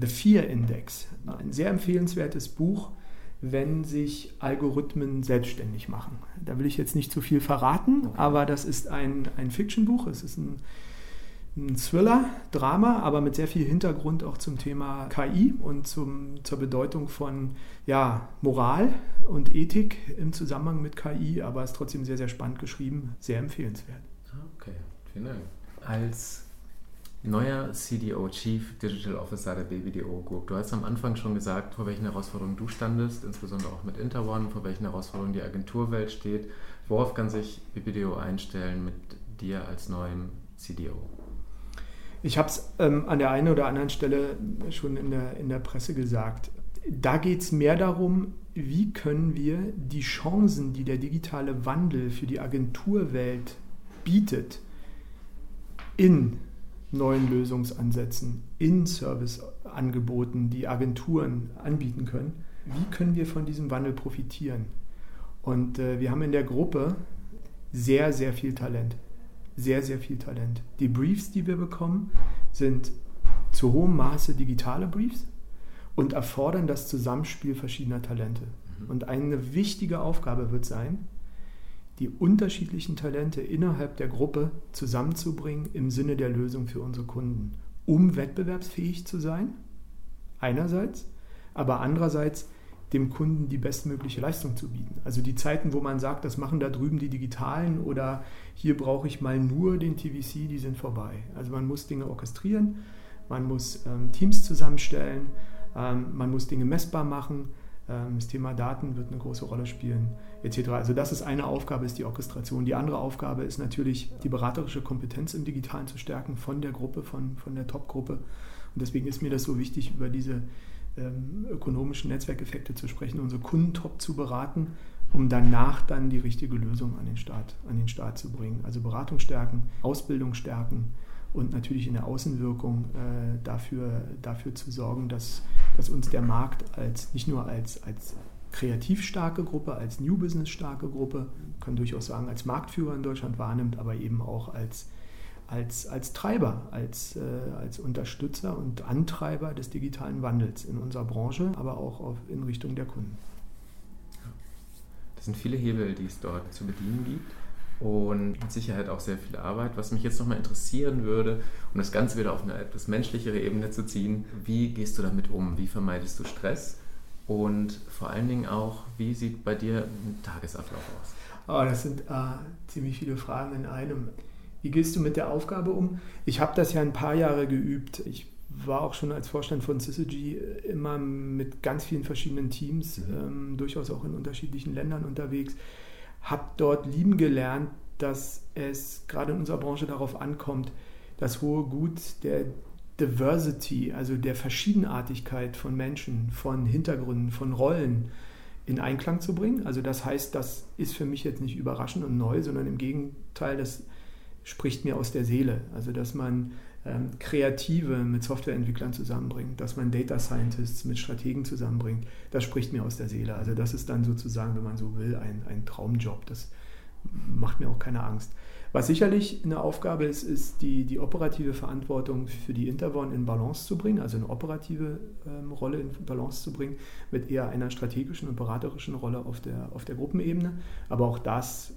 The 0.00 0.06
Fear 0.06 0.44
Index. 0.44 1.08
Ein 1.26 1.52
sehr 1.52 1.70
empfehlenswertes 1.70 2.48
Buch, 2.48 2.92
wenn 3.40 3.84
sich 3.84 4.34
Algorithmen 4.40 5.22
selbstständig 5.22 5.88
machen. 5.88 6.18
Da 6.44 6.58
will 6.58 6.66
ich 6.66 6.76
jetzt 6.76 6.96
nicht 6.96 7.12
zu 7.12 7.20
viel 7.20 7.40
verraten, 7.40 8.08
aber 8.16 8.46
das 8.46 8.64
ist 8.64 8.88
ein, 8.88 9.28
ein 9.36 9.50
Fiction-Buch. 9.50 10.06
Es 10.08 10.22
ist 10.22 10.38
ein, 10.38 10.56
ein 11.56 11.76
Thriller, 11.76 12.24
Drama, 12.50 13.00
aber 13.00 13.20
mit 13.20 13.36
sehr 13.36 13.46
viel 13.46 13.64
Hintergrund 13.64 14.24
auch 14.24 14.38
zum 14.38 14.58
Thema 14.58 15.06
KI 15.06 15.54
und 15.60 15.86
zum, 15.86 16.44
zur 16.44 16.58
Bedeutung 16.58 17.08
von 17.08 17.52
ja, 17.86 18.28
Moral 18.42 18.92
und 19.28 19.54
Ethik 19.54 19.98
im 20.16 20.32
Zusammenhang 20.32 20.82
mit 20.82 20.96
KI, 20.96 21.42
aber 21.42 21.62
ist 21.62 21.76
trotzdem 21.76 22.04
sehr, 22.04 22.16
sehr 22.16 22.28
spannend 22.28 22.58
geschrieben, 22.58 23.14
sehr 23.20 23.38
empfehlenswert. 23.38 24.02
Okay, 24.56 24.74
vielen 25.12 25.26
Dank. 25.26 25.38
Als 25.84 26.47
neuer 27.22 27.72
CDO, 27.72 28.28
Chief 28.28 28.78
Digital 28.78 29.16
Officer 29.16 29.54
der 29.54 29.64
BBDO 29.64 30.22
Group. 30.22 30.48
Du 30.48 30.56
hast 30.56 30.72
am 30.72 30.84
Anfang 30.84 31.16
schon 31.16 31.34
gesagt, 31.34 31.74
vor 31.74 31.86
welchen 31.86 32.04
Herausforderungen 32.04 32.56
du 32.56 32.68
standest, 32.68 33.24
insbesondere 33.24 33.72
auch 33.72 33.84
mit 33.84 33.96
Interone, 33.96 34.48
vor 34.50 34.64
welchen 34.64 34.84
Herausforderungen 34.84 35.32
die 35.32 35.42
Agenturwelt 35.42 36.10
steht. 36.12 36.48
Worauf 36.86 37.14
kann 37.14 37.28
sich 37.28 37.60
BBDO 37.74 38.16
einstellen 38.16 38.84
mit 38.84 38.94
dir 39.40 39.66
als 39.66 39.88
neuem 39.88 40.30
CDO? 40.56 40.96
Ich 42.22 42.38
habe 42.38 42.48
es 42.48 42.72
ähm, 42.78 43.08
an 43.08 43.18
der 43.18 43.30
einen 43.30 43.48
oder 43.48 43.66
anderen 43.66 43.90
Stelle 43.90 44.36
schon 44.70 44.96
in 44.96 45.10
der, 45.10 45.36
in 45.36 45.48
der 45.48 45.60
Presse 45.60 45.94
gesagt. 45.94 46.50
Da 46.88 47.16
geht 47.16 47.42
es 47.42 47.52
mehr 47.52 47.76
darum, 47.76 48.34
wie 48.54 48.92
können 48.92 49.36
wir 49.36 49.58
die 49.76 50.00
Chancen, 50.00 50.72
die 50.72 50.84
der 50.84 50.96
digitale 50.96 51.64
Wandel 51.64 52.10
für 52.10 52.26
die 52.26 52.40
Agenturwelt 52.40 53.56
bietet, 54.04 54.60
in 55.96 56.38
neuen 56.90 57.30
Lösungsansätzen, 57.30 58.42
in 58.58 58.86
Serviceangeboten, 58.86 60.50
die 60.50 60.66
Agenturen 60.68 61.50
anbieten 61.62 62.04
können. 62.04 62.44
Wie 62.64 62.84
können 62.90 63.14
wir 63.14 63.26
von 63.26 63.46
diesem 63.46 63.70
Wandel 63.70 63.92
profitieren? 63.92 64.66
Und 65.42 65.78
äh, 65.78 66.00
wir 66.00 66.10
haben 66.10 66.22
in 66.22 66.32
der 66.32 66.44
Gruppe 66.44 66.96
sehr, 67.72 68.12
sehr 68.12 68.32
viel 68.32 68.54
Talent. 68.54 68.96
Sehr, 69.56 69.82
sehr 69.82 69.98
viel 69.98 70.18
Talent. 70.18 70.62
Die 70.78 70.88
Briefs, 70.88 71.30
die 71.30 71.46
wir 71.46 71.56
bekommen, 71.56 72.10
sind 72.52 72.90
zu 73.52 73.72
hohem 73.72 73.96
Maße 73.96 74.34
digitale 74.34 74.86
Briefs 74.86 75.26
und 75.94 76.12
erfordern 76.12 76.66
das 76.66 76.88
Zusammenspiel 76.88 77.54
verschiedener 77.54 78.02
Talente. 78.02 78.42
Mhm. 78.78 78.90
Und 78.90 79.08
eine 79.08 79.54
wichtige 79.54 80.00
Aufgabe 80.00 80.50
wird 80.52 80.64
sein, 80.64 81.06
die 81.98 82.08
unterschiedlichen 82.08 82.96
Talente 82.96 83.40
innerhalb 83.40 83.96
der 83.96 84.08
Gruppe 84.08 84.50
zusammenzubringen 84.72 85.68
im 85.72 85.90
Sinne 85.90 86.16
der 86.16 86.28
Lösung 86.28 86.68
für 86.68 86.80
unsere 86.80 87.06
Kunden, 87.06 87.52
um 87.86 88.16
wettbewerbsfähig 88.16 89.06
zu 89.06 89.18
sein, 89.18 89.54
einerseits, 90.38 91.08
aber 91.54 91.80
andererseits 91.80 92.48
dem 92.92 93.10
Kunden 93.10 93.48
die 93.48 93.58
bestmögliche 93.58 94.20
Leistung 94.20 94.56
zu 94.56 94.68
bieten. 94.70 95.00
Also 95.04 95.20
die 95.20 95.34
Zeiten, 95.34 95.72
wo 95.72 95.80
man 95.80 95.98
sagt, 95.98 96.24
das 96.24 96.38
machen 96.38 96.60
da 96.60 96.70
drüben 96.70 96.98
die 96.98 97.10
Digitalen 97.10 97.80
oder 97.80 98.24
hier 98.54 98.76
brauche 98.76 99.06
ich 99.06 99.20
mal 99.20 99.38
nur 99.38 99.76
den 99.76 99.96
TVC, 99.96 100.48
die 100.48 100.58
sind 100.58 100.76
vorbei. 100.76 101.22
Also 101.34 101.52
man 101.52 101.66
muss 101.66 101.86
Dinge 101.86 102.08
orchestrieren, 102.08 102.76
man 103.28 103.46
muss 103.46 103.84
ähm, 103.86 104.10
Teams 104.12 104.42
zusammenstellen, 104.42 105.26
ähm, 105.76 106.16
man 106.16 106.30
muss 106.30 106.46
Dinge 106.46 106.64
messbar 106.64 107.04
machen, 107.04 107.50
das 107.88 108.26
Thema 108.26 108.52
Daten 108.52 108.96
wird 108.96 109.08
eine 109.08 109.16
große 109.16 109.46
Rolle 109.46 109.64
spielen, 109.64 110.10
etc. 110.42 110.68
Also 110.70 110.92
das 110.92 111.10
ist 111.10 111.22
eine 111.22 111.46
Aufgabe, 111.46 111.86
ist 111.86 111.96
die 111.96 112.04
Orchestration. 112.04 112.66
Die 112.66 112.74
andere 112.74 112.98
Aufgabe 112.98 113.44
ist 113.44 113.58
natürlich, 113.58 114.12
die 114.22 114.28
beraterische 114.28 114.82
Kompetenz 114.82 115.32
im 115.32 115.44
Digitalen 115.44 115.86
zu 115.86 115.96
stärken 115.96 116.36
von 116.36 116.60
der 116.60 116.72
Gruppe, 116.72 117.02
von, 117.02 117.36
von 117.36 117.54
der 117.54 117.66
Top-Gruppe. 117.66 118.14
Und 118.14 118.82
deswegen 118.82 119.06
ist 119.06 119.22
mir 119.22 119.30
das 119.30 119.44
so 119.44 119.58
wichtig, 119.58 119.94
über 119.94 120.10
diese 120.10 120.42
ähm, 120.98 121.46
ökonomischen 121.50 122.10
Netzwerkeffekte 122.10 122.74
zu 122.74 122.88
sprechen, 122.88 123.20
unsere 123.20 123.40
Kunden 123.40 123.72
top 123.72 124.02
zu 124.02 124.14
beraten, 124.14 124.68
um 125.14 125.30
danach 125.30 125.80
dann 125.80 126.10
die 126.10 126.18
richtige 126.18 126.56
Lösung 126.56 126.98
an 126.98 127.06
den 127.06 127.16
Start, 127.16 127.54
an 127.68 127.78
den 127.78 127.88
Start 127.88 128.18
zu 128.18 128.30
bringen. 128.30 128.60
Also 128.64 128.80
Beratung 128.80 129.18
stärken, 129.18 129.62
Ausbildung 129.80 130.34
stärken, 130.34 130.92
und 131.32 131.52
natürlich 131.52 131.86
in 131.86 131.94
der 131.94 132.06
Außenwirkung 132.06 132.86
äh, 132.94 133.38
dafür, 133.44 134.02
dafür 134.22 134.54
zu 134.54 134.70
sorgen, 134.70 135.08
dass, 135.08 135.42
dass 135.76 135.88
uns 135.88 136.08
der 136.10 136.22
Markt 136.22 136.64
als 136.78 137.12
nicht 137.14 137.28
nur 137.28 137.46
als, 137.46 137.82
als 137.82 138.14
kreativ 138.50 139.02
starke 139.02 139.44
Gruppe, 139.44 139.74
als 139.74 140.00
New 140.00 140.16
Business 140.16 140.48
starke 140.48 140.88
Gruppe, 140.88 141.26
kann 141.60 141.76
durchaus 141.76 142.06
sagen, 142.06 142.28
als 142.28 142.44
Marktführer 142.44 142.94
in 142.94 143.02
Deutschland 143.02 143.38
wahrnimmt, 143.38 143.78
aber 143.78 143.94
eben 143.94 144.22
auch 144.22 144.54
als, 144.54 144.86
als, 145.48 145.86
als 145.86 146.14
Treiber, 146.14 146.62
als, 146.70 147.16
äh, 147.16 147.20
als 147.58 147.78
Unterstützer 147.78 148.56
und 148.56 148.82
Antreiber 148.82 149.52
des 149.52 149.68
digitalen 149.68 150.22
Wandels 150.22 150.64
in 150.64 150.78
unserer 150.78 151.04
Branche, 151.04 151.52
aber 151.56 151.76
auch 151.76 152.00
auf, 152.00 152.16
in 152.28 152.42
Richtung 152.44 152.74
der 152.74 152.86
Kunden. 152.86 153.18
Das 155.16 155.26
sind 155.26 155.36
viele 155.36 155.56
Hebel, 155.56 155.94
die 155.94 156.06
es 156.06 156.20
dort 156.20 156.52
zu 156.54 156.64
bedienen 156.64 157.04
gibt 157.04 157.32
und 157.80 158.40
mit 158.40 158.50
Sicherheit 158.50 158.88
auch 158.88 159.00
sehr 159.00 159.18
viel 159.18 159.36
Arbeit. 159.36 159.72
Was 159.76 159.92
mich 159.92 160.02
jetzt 160.02 160.18
nochmal 160.18 160.38
interessieren 160.38 161.04
würde, 161.04 161.40
um 161.72 161.78
das 161.78 161.92
Ganze 161.92 162.18
wieder 162.18 162.32
auf 162.32 162.42
eine 162.42 162.54
etwas 162.54 162.88
menschlichere 162.88 163.38
Ebene 163.38 163.70
zu 163.70 163.86
ziehen, 163.86 164.24
wie 164.44 164.70
gehst 164.70 164.98
du 164.98 165.02
damit 165.02 165.30
um? 165.30 165.56
Wie 165.58 165.66
vermeidest 165.66 166.18
du 166.18 166.24
Stress? 166.24 166.78
Und 167.26 167.78
vor 167.90 168.10
allen 168.10 168.26
Dingen 168.26 168.46
auch, 168.46 168.84
wie 168.96 169.14
sieht 169.14 169.44
bei 169.44 169.54
dir 169.54 169.84
ein 169.84 170.18
Tagesablauf 170.22 170.82
aus? 171.00 171.14
Oh, 171.46 171.64
das 171.64 171.82
sind 171.82 172.00
äh, 172.02 172.38
ziemlich 172.66 172.98
viele 172.98 173.16
Fragen 173.16 173.54
in 173.54 173.66
einem. 173.66 174.08
Wie 174.62 174.70
gehst 174.70 174.96
du 174.96 175.00
mit 175.00 175.16
der 175.16 175.30
Aufgabe 175.30 175.70
um? 175.70 176.00
Ich 176.24 176.40
habe 176.40 176.52
das 176.56 176.72
ja 176.72 176.80
ein 176.80 176.92
paar 176.92 177.14
Jahre 177.14 177.46
geübt. 177.46 178.00
Ich 178.00 178.26
war 178.48 178.80
auch 178.80 178.94
schon 178.94 179.12
als 179.12 179.28
Vorstand 179.28 179.62
von 179.62 179.78
Syzygy 179.78 180.38
immer 180.68 180.98
mit 180.98 181.62
ganz 181.62 181.84
vielen 181.84 182.02
verschiedenen 182.02 182.50
Teams, 182.50 182.98
mhm. 182.98 183.14
ähm, 183.14 183.56
durchaus 183.56 183.90
auch 183.90 184.04
in 184.04 184.14
unterschiedlichen 184.14 184.74
Ländern 184.74 185.04
unterwegs 185.04 185.54
habe 186.30 186.44
dort 186.56 186.86
lieben 186.86 187.16
gelernt, 187.16 187.70
dass 187.98 188.44
es 188.54 189.04
gerade 189.08 189.32
in 189.32 189.38
unserer 189.38 189.58
Branche 189.58 189.86
darauf 189.86 190.20
ankommt, 190.20 190.72
das 191.16 191.42
hohe 191.42 191.64
Gut 191.64 192.00
der 192.22 192.44
Diversity, 193.00 193.92
also 193.92 194.16
der 194.16 194.34
Verschiedenartigkeit 194.34 195.56
von 195.56 195.76
Menschen, 195.76 196.30
von 196.30 196.66
Hintergründen, 196.66 197.30
von 197.30 197.52
Rollen 197.52 198.10
in 198.66 198.80
Einklang 198.80 199.20
zu 199.20 199.34
bringen. 199.34 199.66
Also 199.66 199.82
das 199.82 200.04
heißt, 200.04 200.34
das 200.34 200.66
ist 200.76 200.96
für 200.96 201.04
mich 201.04 201.24
jetzt 201.24 201.40
nicht 201.40 201.56
überraschend 201.56 202.04
und 202.04 202.18
neu, 202.18 202.42
sondern 202.42 202.66
im 202.66 202.78
Gegenteil, 202.78 203.56
das 203.56 203.84
spricht 204.44 204.84
mir 204.84 204.96
aus 204.96 205.12
der 205.12 205.24
Seele. 205.24 205.62
Also 205.74 205.92
dass 205.92 206.14
man 206.14 206.52
Kreative 207.18 207.96
mit 207.98 208.22
Softwareentwicklern 208.22 208.92
zusammenbringt, 208.92 209.60
dass 209.60 209.76
man 209.76 209.90
Data 209.90 210.18
Scientists 210.18 210.84
mit 210.84 210.98
Strategen 210.98 211.44
zusammenbringt, 211.44 212.06
das 212.30 212.44
spricht 212.44 212.72
mir 212.72 212.84
aus 212.84 212.96
der 212.96 213.08
Seele. 213.08 213.34
Also 213.34 213.54
das 213.54 213.74
ist 213.74 213.88
dann 213.88 214.04
sozusagen, 214.04 214.54
wenn 214.56 214.64
man 214.64 214.76
so 214.76 214.96
will, 214.96 215.16
ein, 215.16 215.42
ein 215.48 215.64
Traumjob. 215.66 216.26
Das 216.26 216.50
macht 217.12 217.60
mir 217.60 217.68
auch 217.68 217.78
keine 217.78 218.02
Angst. 218.02 218.32
Was 218.72 218.86
sicherlich 218.86 219.40
eine 219.44 219.60
Aufgabe 219.60 220.04
ist, 220.04 220.24
ist 220.24 220.60
die, 220.60 220.84
die 220.84 220.98
operative 220.98 221.54
Verantwortung 221.54 222.26
für 222.26 222.52
die 222.52 222.68
Intervon 222.68 223.12
in 223.12 223.24
Balance 223.24 223.66
zu 223.66 223.78
bringen, 223.78 224.00
also 224.00 224.18
eine 224.18 224.28
operative 224.28 225.00
ähm, 225.26 225.52
Rolle 225.52 225.80
in 225.80 225.90
Balance 226.04 226.42
zu 226.42 226.52
bringen, 226.52 226.76
mit 227.10 227.30
eher 227.30 227.48
einer 227.48 227.70
strategischen 227.70 228.28
und 228.28 228.36
beraterischen 228.36 228.94
Rolle 228.94 229.24
auf 229.24 229.40
der, 229.40 229.70
auf 229.72 229.86
der 229.86 229.94
Gruppenebene. 229.94 230.58
Aber 230.90 231.06
auch 231.06 231.18
das 231.18 231.72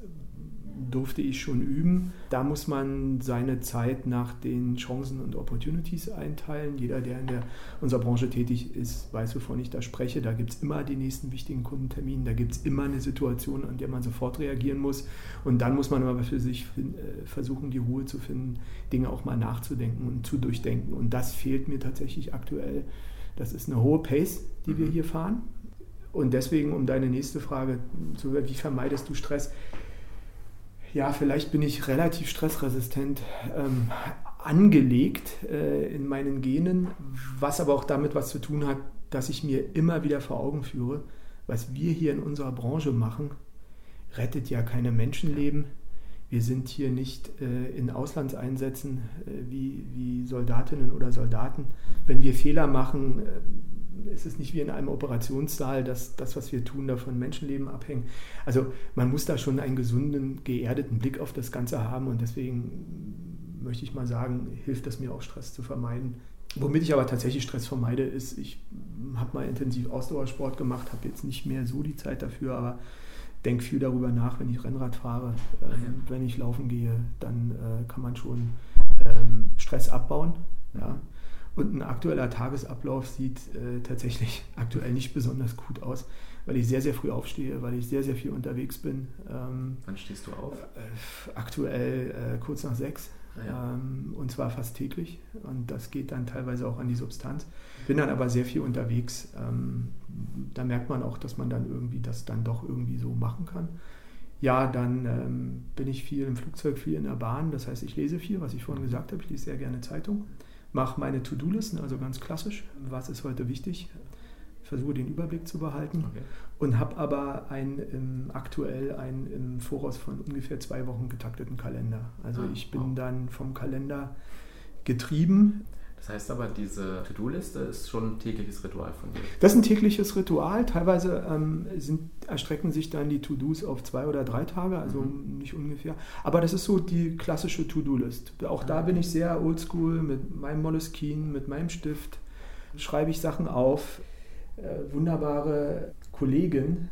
durfte 0.90 1.22
ich 1.22 1.42
schon 1.42 1.62
üben. 1.62 2.14
Da 2.30 2.44
muss 2.44 2.68
man 2.68 3.22
seine 3.22 3.60
Zeit 3.60 4.08
nach 4.08 4.34
den 4.34 4.76
Chancen 4.76 5.20
und 5.22 5.36
Opportunities 5.36 6.10
einteilen. 6.10 6.78
Jeder, 6.78 7.02
der 7.02 7.20
in 7.20 7.28
der, 7.28 7.44
unserer 7.82 8.02
Branche 8.02 8.30
tätig 8.30 8.76
ist, 8.76 9.14
weiß, 9.14 9.36
wovon 9.36 9.60
ich 9.60 9.70
da 9.70 9.82
spreche. 9.82 10.22
Da 10.22 10.34
gibt 10.34 10.52
es 10.52 10.64
immer 10.64 10.84
die 10.84 10.96
nächsten 10.96 11.32
wichtigen 11.32 11.64
Kundentermine. 11.64 12.24
Da 12.24 12.34
gibt 12.34 12.54
es 12.54 12.58
immer 12.60 12.84
eine 12.84 13.02
Situation, 13.02 13.66
an 13.66 13.78
der 13.78 13.88
man 13.88 14.04
sofort 14.04 14.40
reagieren 14.40 14.80
muss. 14.80 15.08
Und 15.44 15.60
dann 15.60 15.76
muss 15.76 15.90
man 15.90 16.04
aber 16.04 16.24
für 16.24 16.40
sich 16.40 16.66
äh, 16.78 17.26
versuchen, 17.26 17.72
die 17.72 17.80
Ruhe 17.80 18.06
zu 18.06 18.20
finden, 18.20 18.60
Dinge 18.92 19.10
auch 19.10 19.26
mal 19.26 19.38
nachzudenken 19.38 20.08
und 20.08 20.26
zu 20.26 20.38
durchdenken. 20.38 20.94
Und 20.94 21.12
das 21.12 21.34
fehlt 21.34 21.68
mir 21.68 21.80
tatsächlich 21.80 22.34
aktuell. 22.34 22.84
Das 23.36 23.54
ist 23.54 23.70
eine 23.70 23.82
hohe 23.82 24.02
Pace, 24.04 24.44
die 24.66 24.78
wir 24.78 24.88
mhm. 24.88 24.92
hier 24.92 25.04
fahren. 25.04 25.42
Und 26.12 26.34
deswegen, 26.34 26.74
um 26.74 26.86
deine 26.86 27.08
nächste 27.08 27.40
Frage 27.40 27.80
zu 28.16 28.34
wie 28.34 28.54
vermeidest 28.54 29.08
du 29.08 29.14
Stress? 29.14 29.52
Ja, 30.94 31.14
vielleicht 31.14 31.52
bin 31.52 31.62
ich 31.62 31.88
relativ 31.88 32.28
stressresistent 32.30 33.22
ähm, 33.56 33.90
angelegt 34.44 35.44
äh, 35.50 35.94
in 35.94 36.08
meinen 36.08 36.42
Genen, 36.42 36.88
was 37.40 37.62
aber 37.62 37.74
auch 37.74 37.86
damit 37.86 38.14
was 38.16 38.30
zu 38.30 38.40
tun 38.40 38.68
hat, 38.68 38.78
dass 39.10 39.30
ich 39.30 39.44
mir 39.44 39.76
immer 39.76 40.04
wieder 40.04 40.20
vor 40.22 40.40
Augen 40.40 40.64
führe, 40.64 41.04
was 41.48 41.74
wir 41.74 41.92
hier 41.92 42.12
in 42.12 42.20
unserer 42.20 42.52
Branche 42.52 42.92
machen, 42.92 43.32
rettet 44.16 44.50
ja 44.50 44.62
keine 44.62 44.92
Menschenleben. 44.92 45.66
Wir 46.30 46.42
sind 46.42 46.70
hier 46.70 46.90
nicht 46.90 47.30
äh, 47.42 47.70
in 47.72 47.90
Auslandseinsätzen 47.90 49.02
äh, 49.26 49.50
wie, 49.50 49.86
wie 49.94 50.26
Soldatinnen 50.26 50.92
oder 50.92 51.12
Soldaten. 51.12 51.66
Wenn 52.08 52.24
wir 52.24 52.34
Fehler 52.34 52.68
machen, 52.68 53.20
äh, 53.20 53.32
es 54.14 54.26
ist 54.26 54.40
nicht 54.40 54.54
wie 54.54 54.62
in 54.62 54.70
einem 54.70 54.88
Operationssaal, 54.88 55.84
dass 55.84 56.16
das, 56.16 56.36
was 56.36 56.52
wir 56.52 56.64
tun, 56.64 56.88
davon 56.88 57.20
Menschenleben 57.20 57.68
abhängt. 57.68 58.06
Also 58.46 58.68
man 58.96 59.10
muss 59.12 59.26
da 59.26 59.38
schon 59.38 59.60
einen 59.60 59.76
gesunden, 59.76 60.44
geerdeten 60.44 61.00
Blick 61.00 61.20
auf 61.20 61.34
das 61.34 61.52
Ganze 61.52 61.84
haben 61.84 62.08
und 62.08 62.22
deswegen 62.22 63.60
möchte 63.62 63.84
ich 63.84 63.94
mal 63.94 64.08
sagen, 64.08 64.48
hilft 64.66 64.88
es 64.88 65.00
mir 65.00 65.14
auch 65.14 65.22
Stress 65.22 65.54
zu 65.54 65.62
vermeiden. 65.62 66.16
Womit 66.56 66.84
ich 66.84 66.94
aber 66.94 67.08
tatsächlich 67.08 67.44
Stress 67.44 67.68
vermeide, 67.68 68.04
ist, 68.04 68.38
ich 68.38 68.62
habe 69.16 69.30
mal 69.34 69.48
intensiv 69.48 69.90
Ausdauersport 69.90 70.58
gemacht, 70.58 70.92
habe 70.92 71.08
jetzt 71.08 71.24
nicht 71.24 71.46
mehr 71.46 71.66
so 71.66 71.82
die 71.82 71.96
Zeit 71.96 72.22
dafür, 72.22 72.56
aber 72.58 72.80
denke 73.46 73.64
viel 73.64 73.80
darüber 73.80 74.10
nach, 74.10 74.40
wenn 74.40 74.50
ich 74.50 74.64
Rennrad 74.64 74.96
fahre, 74.96 75.34
ähm, 75.62 76.04
wenn 76.10 76.26
ich 76.26 76.38
laufen 76.38 76.68
gehe, 76.68 77.00
dann 77.20 77.52
äh, 77.52 77.88
kann 77.88 78.04
man 78.04 78.16
schon 78.16 78.50
ähm, 79.06 79.52
Stress 79.58 79.90
abbauen. 79.90 80.34
Ja. 80.74 81.00
Und 81.56 81.76
ein 81.76 81.82
aktueller 81.82 82.30
Tagesablauf 82.30 83.08
sieht 83.08 83.40
äh, 83.56 83.82
tatsächlich 83.84 84.44
aktuell 84.56 84.94
nicht 84.94 85.14
besonders 85.14 85.58
gut 85.58 85.84
aus, 85.84 86.08
weil 86.46 86.56
ich 86.58 86.68
sehr, 86.68 86.82
sehr 86.82 86.94
früh 86.94 87.12
aufstehe, 87.12 87.62
weil 87.62 87.74
ich 87.74 87.88
sehr, 87.88 88.04
sehr 88.04 88.16
viel 88.16 88.32
unterwegs 88.32 88.78
bin. 88.78 89.08
Ähm, 89.30 89.78
Wann 89.86 89.98
stehst 89.98 90.28
du 90.28 90.32
auf? 90.34 90.56
Äh, 90.76 91.32
aktuell 91.36 92.12
äh, 92.12 92.38
kurz 92.38 92.64
nach 92.64 92.76
sechs. 92.76 93.10
Ah, 93.36 93.46
ja. 93.46 93.74
Ähm, 93.74 94.14
und 94.16 94.32
zwar 94.32 94.50
fast 94.50 94.78
täglich. 94.78 95.20
Und 95.44 95.70
das 95.72 95.92
geht 95.92 96.12
dann 96.12 96.26
teilweise 96.26 96.68
auch 96.68 96.80
an 96.80 96.88
die 96.88 96.96
Substanz. 96.96 97.46
Bin 97.86 97.98
dann 97.98 98.10
aber 98.10 98.30
sehr 98.30 98.46
viel 98.46 98.62
unterwegs. 98.62 99.34
Ähm, 99.38 99.90
da 100.54 100.64
merkt 100.64 100.90
man 100.90 101.04
auch, 101.04 101.18
dass 101.18 101.38
man 101.38 101.50
dann 101.50 101.70
irgendwie 101.70 102.00
das 102.00 102.24
dann 102.26 102.44
doch 102.44 102.68
irgendwie 102.68 102.98
so 102.98 103.14
machen 103.14 103.46
kann. 103.46 103.68
Ja, 104.40 104.68
dann 104.68 105.06
ähm, 105.06 105.64
bin 105.76 105.88
ich 105.88 106.04
viel 106.04 106.26
im 106.26 106.36
Flugzeug, 106.36 106.78
viel 106.78 106.96
in 106.96 107.04
der 107.04 107.12
Bahn. 107.12 107.52
Das 107.52 107.68
heißt, 107.68 107.84
ich 107.84 107.96
lese 107.96 108.20
viel, 108.20 108.42
was 108.42 108.54
ich 108.54 108.64
vorhin 108.64 108.84
gesagt 108.84 109.12
habe. 109.12 109.22
Ich 109.22 109.30
lese 109.30 109.46
sehr 109.46 109.58
gerne 109.58 109.82
Zeitung 109.82 110.26
mache 110.74 111.00
meine 111.00 111.22
To-Do-Listen, 111.24 111.80
also 111.80 111.98
ganz 111.98 112.20
klassisch, 112.20 112.64
was 112.90 113.10
ist 113.10 113.24
heute 113.24 113.48
wichtig, 113.48 113.90
versuche 114.64 114.94
den 114.94 115.08
Überblick 115.08 115.48
zu 115.48 115.60
behalten 115.60 116.06
okay. 116.10 116.22
und 116.60 116.80
habe 116.80 116.96
aber 116.96 117.52
einen 117.52 117.80
im, 117.80 118.32
aktuell 118.34 118.96
einen 118.96 119.28
im 119.28 119.60
Voraus 119.60 119.98
von 119.98 120.20
ungefähr 120.22 120.60
zwei 120.62 120.88
Wochen 120.88 121.10
getakteten 121.10 121.58
Kalender. 121.58 122.06
Also 122.24 122.44
ah, 122.44 122.50
ich 122.54 122.72
bin 122.72 122.82
wow. 122.82 122.96
dann 122.96 123.30
vom 123.30 123.54
Kalender 123.54 124.16
getrieben. 124.86 125.66
Das 126.02 126.10
heißt 126.10 126.32
aber, 126.32 126.48
diese 126.48 127.04
To-Do-Liste 127.08 127.60
ist 127.60 127.88
schon 127.88 128.14
ein 128.16 128.20
tägliches 128.20 128.64
Ritual 128.64 128.92
von 128.92 129.14
dir. 129.14 129.20
Das 129.40 129.52
ist 129.52 129.60
ein 129.60 129.62
tägliches 129.62 130.16
Ritual. 130.16 130.66
Teilweise 130.66 131.24
ähm, 131.30 131.68
sind, 131.78 132.10
erstrecken 132.28 132.72
sich 132.72 132.90
dann 132.90 133.08
die 133.10 133.22
To-Dos 133.22 133.64
auf 133.64 133.84
zwei 133.84 134.08
oder 134.08 134.24
drei 134.24 134.46
Tage, 134.46 134.80
also 134.80 135.02
mhm. 135.02 135.38
nicht 135.38 135.54
ungefähr. 135.54 135.94
Aber 136.24 136.42
das 136.42 136.54
ist 136.54 136.64
so 136.64 136.80
die 136.80 137.18
klassische 137.18 137.68
To-Do-List. 137.68 138.34
Auch 138.46 138.64
da 138.64 138.82
bin 138.82 138.98
ich 138.98 139.12
sehr 139.12 139.44
oldschool 139.44 140.02
mit 140.02 140.36
meinem 140.36 140.64
Moleskine, 140.64 141.24
mit 141.24 141.48
meinem 141.48 141.70
Stift. 141.70 142.18
Schreibe 142.78 143.12
ich 143.12 143.22
Sachen 143.22 143.48
auf. 143.48 144.02
Äh, 144.58 144.92
wunderbare 144.92 145.94
Kollegin, 146.12 146.90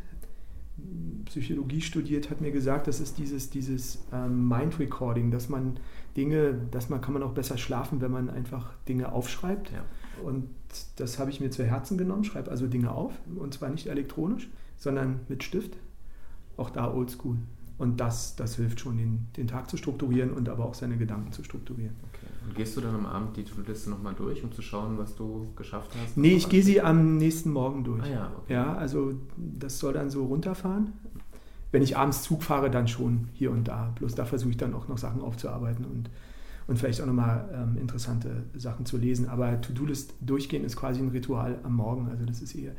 Psychologie 1.29 1.81
studiert, 1.81 2.29
hat 2.29 2.41
mir 2.41 2.51
gesagt, 2.51 2.87
das 2.87 2.99
ist 2.99 3.17
dieses, 3.17 3.49
dieses 3.49 3.99
ähm, 4.11 4.47
Mind 4.47 4.79
Recording, 4.79 5.31
dass 5.31 5.47
man 5.47 5.77
Dinge, 6.17 6.55
dass 6.71 6.89
man 6.89 7.01
kann 7.01 7.13
man 7.13 7.23
auch 7.23 7.33
besser 7.33 7.57
schlafen, 7.57 8.01
wenn 8.01 8.11
man 8.11 8.29
einfach 8.29 8.73
Dinge 8.87 9.11
aufschreibt. 9.11 9.71
Ja. 9.71 9.83
Und 10.23 10.49
das 10.97 11.19
habe 11.19 11.29
ich 11.29 11.39
mir 11.39 11.51
zu 11.51 11.63
Herzen 11.63 11.97
genommen, 11.97 12.23
schreibe 12.23 12.51
also 12.51 12.67
Dinge 12.67 12.91
auf 12.91 13.13
und 13.35 13.53
zwar 13.53 13.69
nicht 13.69 13.87
elektronisch, 13.87 14.49
sondern 14.77 15.21
mit 15.29 15.43
Stift. 15.43 15.77
Auch 16.57 16.71
da 16.71 16.91
oldschool. 16.91 17.37
Und 17.77 18.01
das, 18.01 18.35
das 18.35 18.57
hilft 18.57 18.81
schon, 18.81 18.97
den, 18.97 19.27
den 19.37 19.47
Tag 19.47 19.69
zu 19.69 19.77
strukturieren 19.77 20.31
und 20.31 20.49
aber 20.49 20.65
auch 20.65 20.73
seine 20.73 20.97
Gedanken 20.97 21.31
zu 21.31 21.45
strukturieren. 21.45 21.95
Okay. 22.09 22.25
Und 22.45 22.55
gehst 22.55 22.75
du 22.75 22.81
dann 22.81 22.93
am 22.93 23.05
Abend 23.05 23.37
die 23.37 23.45
To-Do-Liste 23.45 23.89
nochmal 23.89 24.13
durch, 24.15 24.43
um 24.43 24.51
zu 24.51 24.61
schauen, 24.61 24.97
was 24.97 25.15
du 25.15 25.47
geschafft 25.55 25.91
hast? 26.01 26.17
Nee, 26.17 26.33
ich 26.33 26.49
gehe 26.49 26.61
sie 26.61 26.81
am 26.81 27.15
nächsten 27.15 27.51
Morgen 27.51 27.85
durch. 27.85 28.03
Ah, 28.03 28.09
ja, 28.09 28.31
okay. 28.37 28.53
ja, 28.53 28.75
also 28.75 29.13
das 29.37 29.79
soll 29.79 29.93
dann 29.93 30.09
so 30.09 30.25
runterfahren. 30.25 30.91
Wenn 31.71 31.81
ich 31.81 31.97
abends 31.97 32.23
Zug 32.23 32.43
fahre, 32.43 32.71
dann 32.71 32.87
schon 32.87 33.29
hier 33.33 33.51
und 33.51 33.67
da. 33.67 33.93
Bloß 33.95 34.15
da 34.15 34.25
versuche 34.25 34.51
ich 34.51 34.57
dann 34.57 34.73
auch 34.73 34.87
noch 34.87 34.97
Sachen 34.97 35.21
aufzuarbeiten 35.21 35.85
und, 35.85 36.09
und 36.67 36.77
vielleicht 36.77 37.01
auch 37.01 37.05
nochmal 37.05 37.47
ähm, 37.53 37.77
interessante 37.79 38.43
Sachen 38.55 38.85
zu 38.85 38.97
lesen. 38.97 39.29
Aber 39.29 39.61
To-Do-List 39.61 40.15
durchgehen 40.21 40.63
ist 40.63 40.75
quasi 40.75 41.01
ein 41.01 41.09
Ritual 41.09 41.59
am 41.63 41.75
Morgen. 41.75 42.09
Also 42.09 42.25
das 42.25 42.41
ist 42.41 42.55
eher 42.55 42.73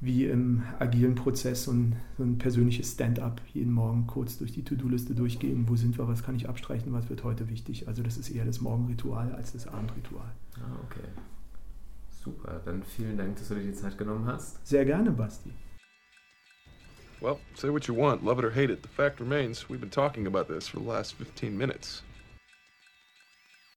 wie 0.00 0.26
im 0.26 0.62
agilen 0.78 1.14
Prozess 1.14 1.64
so 1.64 1.72
ein, 1.72 1.96
so 2.18 2.24
ein 2.24 2.38
persönliches 2.38 2.92
Stand-up, 2.92 3.40
jeden 3.52 3.72
Morgen 3.72 4.06
kurz 4.06 4.38
durch 4.38 4.52
die 4.52 4.62
To-Do-Liste 4.62 5.14
durchgehen, 5.14 5.64
wo 5.68 5.76
sind 5.76 5.96
wir, 5.96 6.06
was 6.06 6.22
kann 6.22 6.36
ich 6.36 6.48
abstreichen, 6.48 6.92
was 6.92 7.08
wird 7.08 7.24
heute 7.24 7.48
wichtig. 7.48 7.88
Also 7.88 8.02
das 8.02 8.16
ist 8.18 8.28
eher 8.30 8.44
das 8.44 8.60
Morgenritual 8.60 9.32
als 9.32 9.52
das 9.52 9.66
Abendritual. 9.66 10.30
Ah, 10.56 10.76
okay. 10.84 11.08
Super, 12.22 12.60
dann 12.64 12.82
vielen 12.82 13.16
Dank, 13.16 13.36
dass 13.36 13.48
du 13.48 13.54
dir 13.54 13.62
die 13.62 13.72
Zeit 13.72 13.96
genommen 13.96 14.26
hast. 14.26 14.66
Sehr 14.66 14.84
gerne, 14.84 15.10
Basti. 15.10 15.50
Well, 17.24 17.40
say 17.54 17.70
what 17.70 17.88
you 17.88 17.94
want, 17.94 18.22
love 18.22 18.38
it 18.38 18.44
or 18.44 18.50
hate 18.50 18.70
it. 18.70 18.82
The 18.82 18.88
fact 18.88 19.18
remains, 19.18 19.66
we've 19.66 19.80
been 19.80 19.88
talking 19.88 20.26
about 20.26 20.46
this 20.46 20.68
for 20.68 20.76
the 20.76 20.84
last 20.84 21.14
15 21.14 21.56
minutes. 21.56 22.02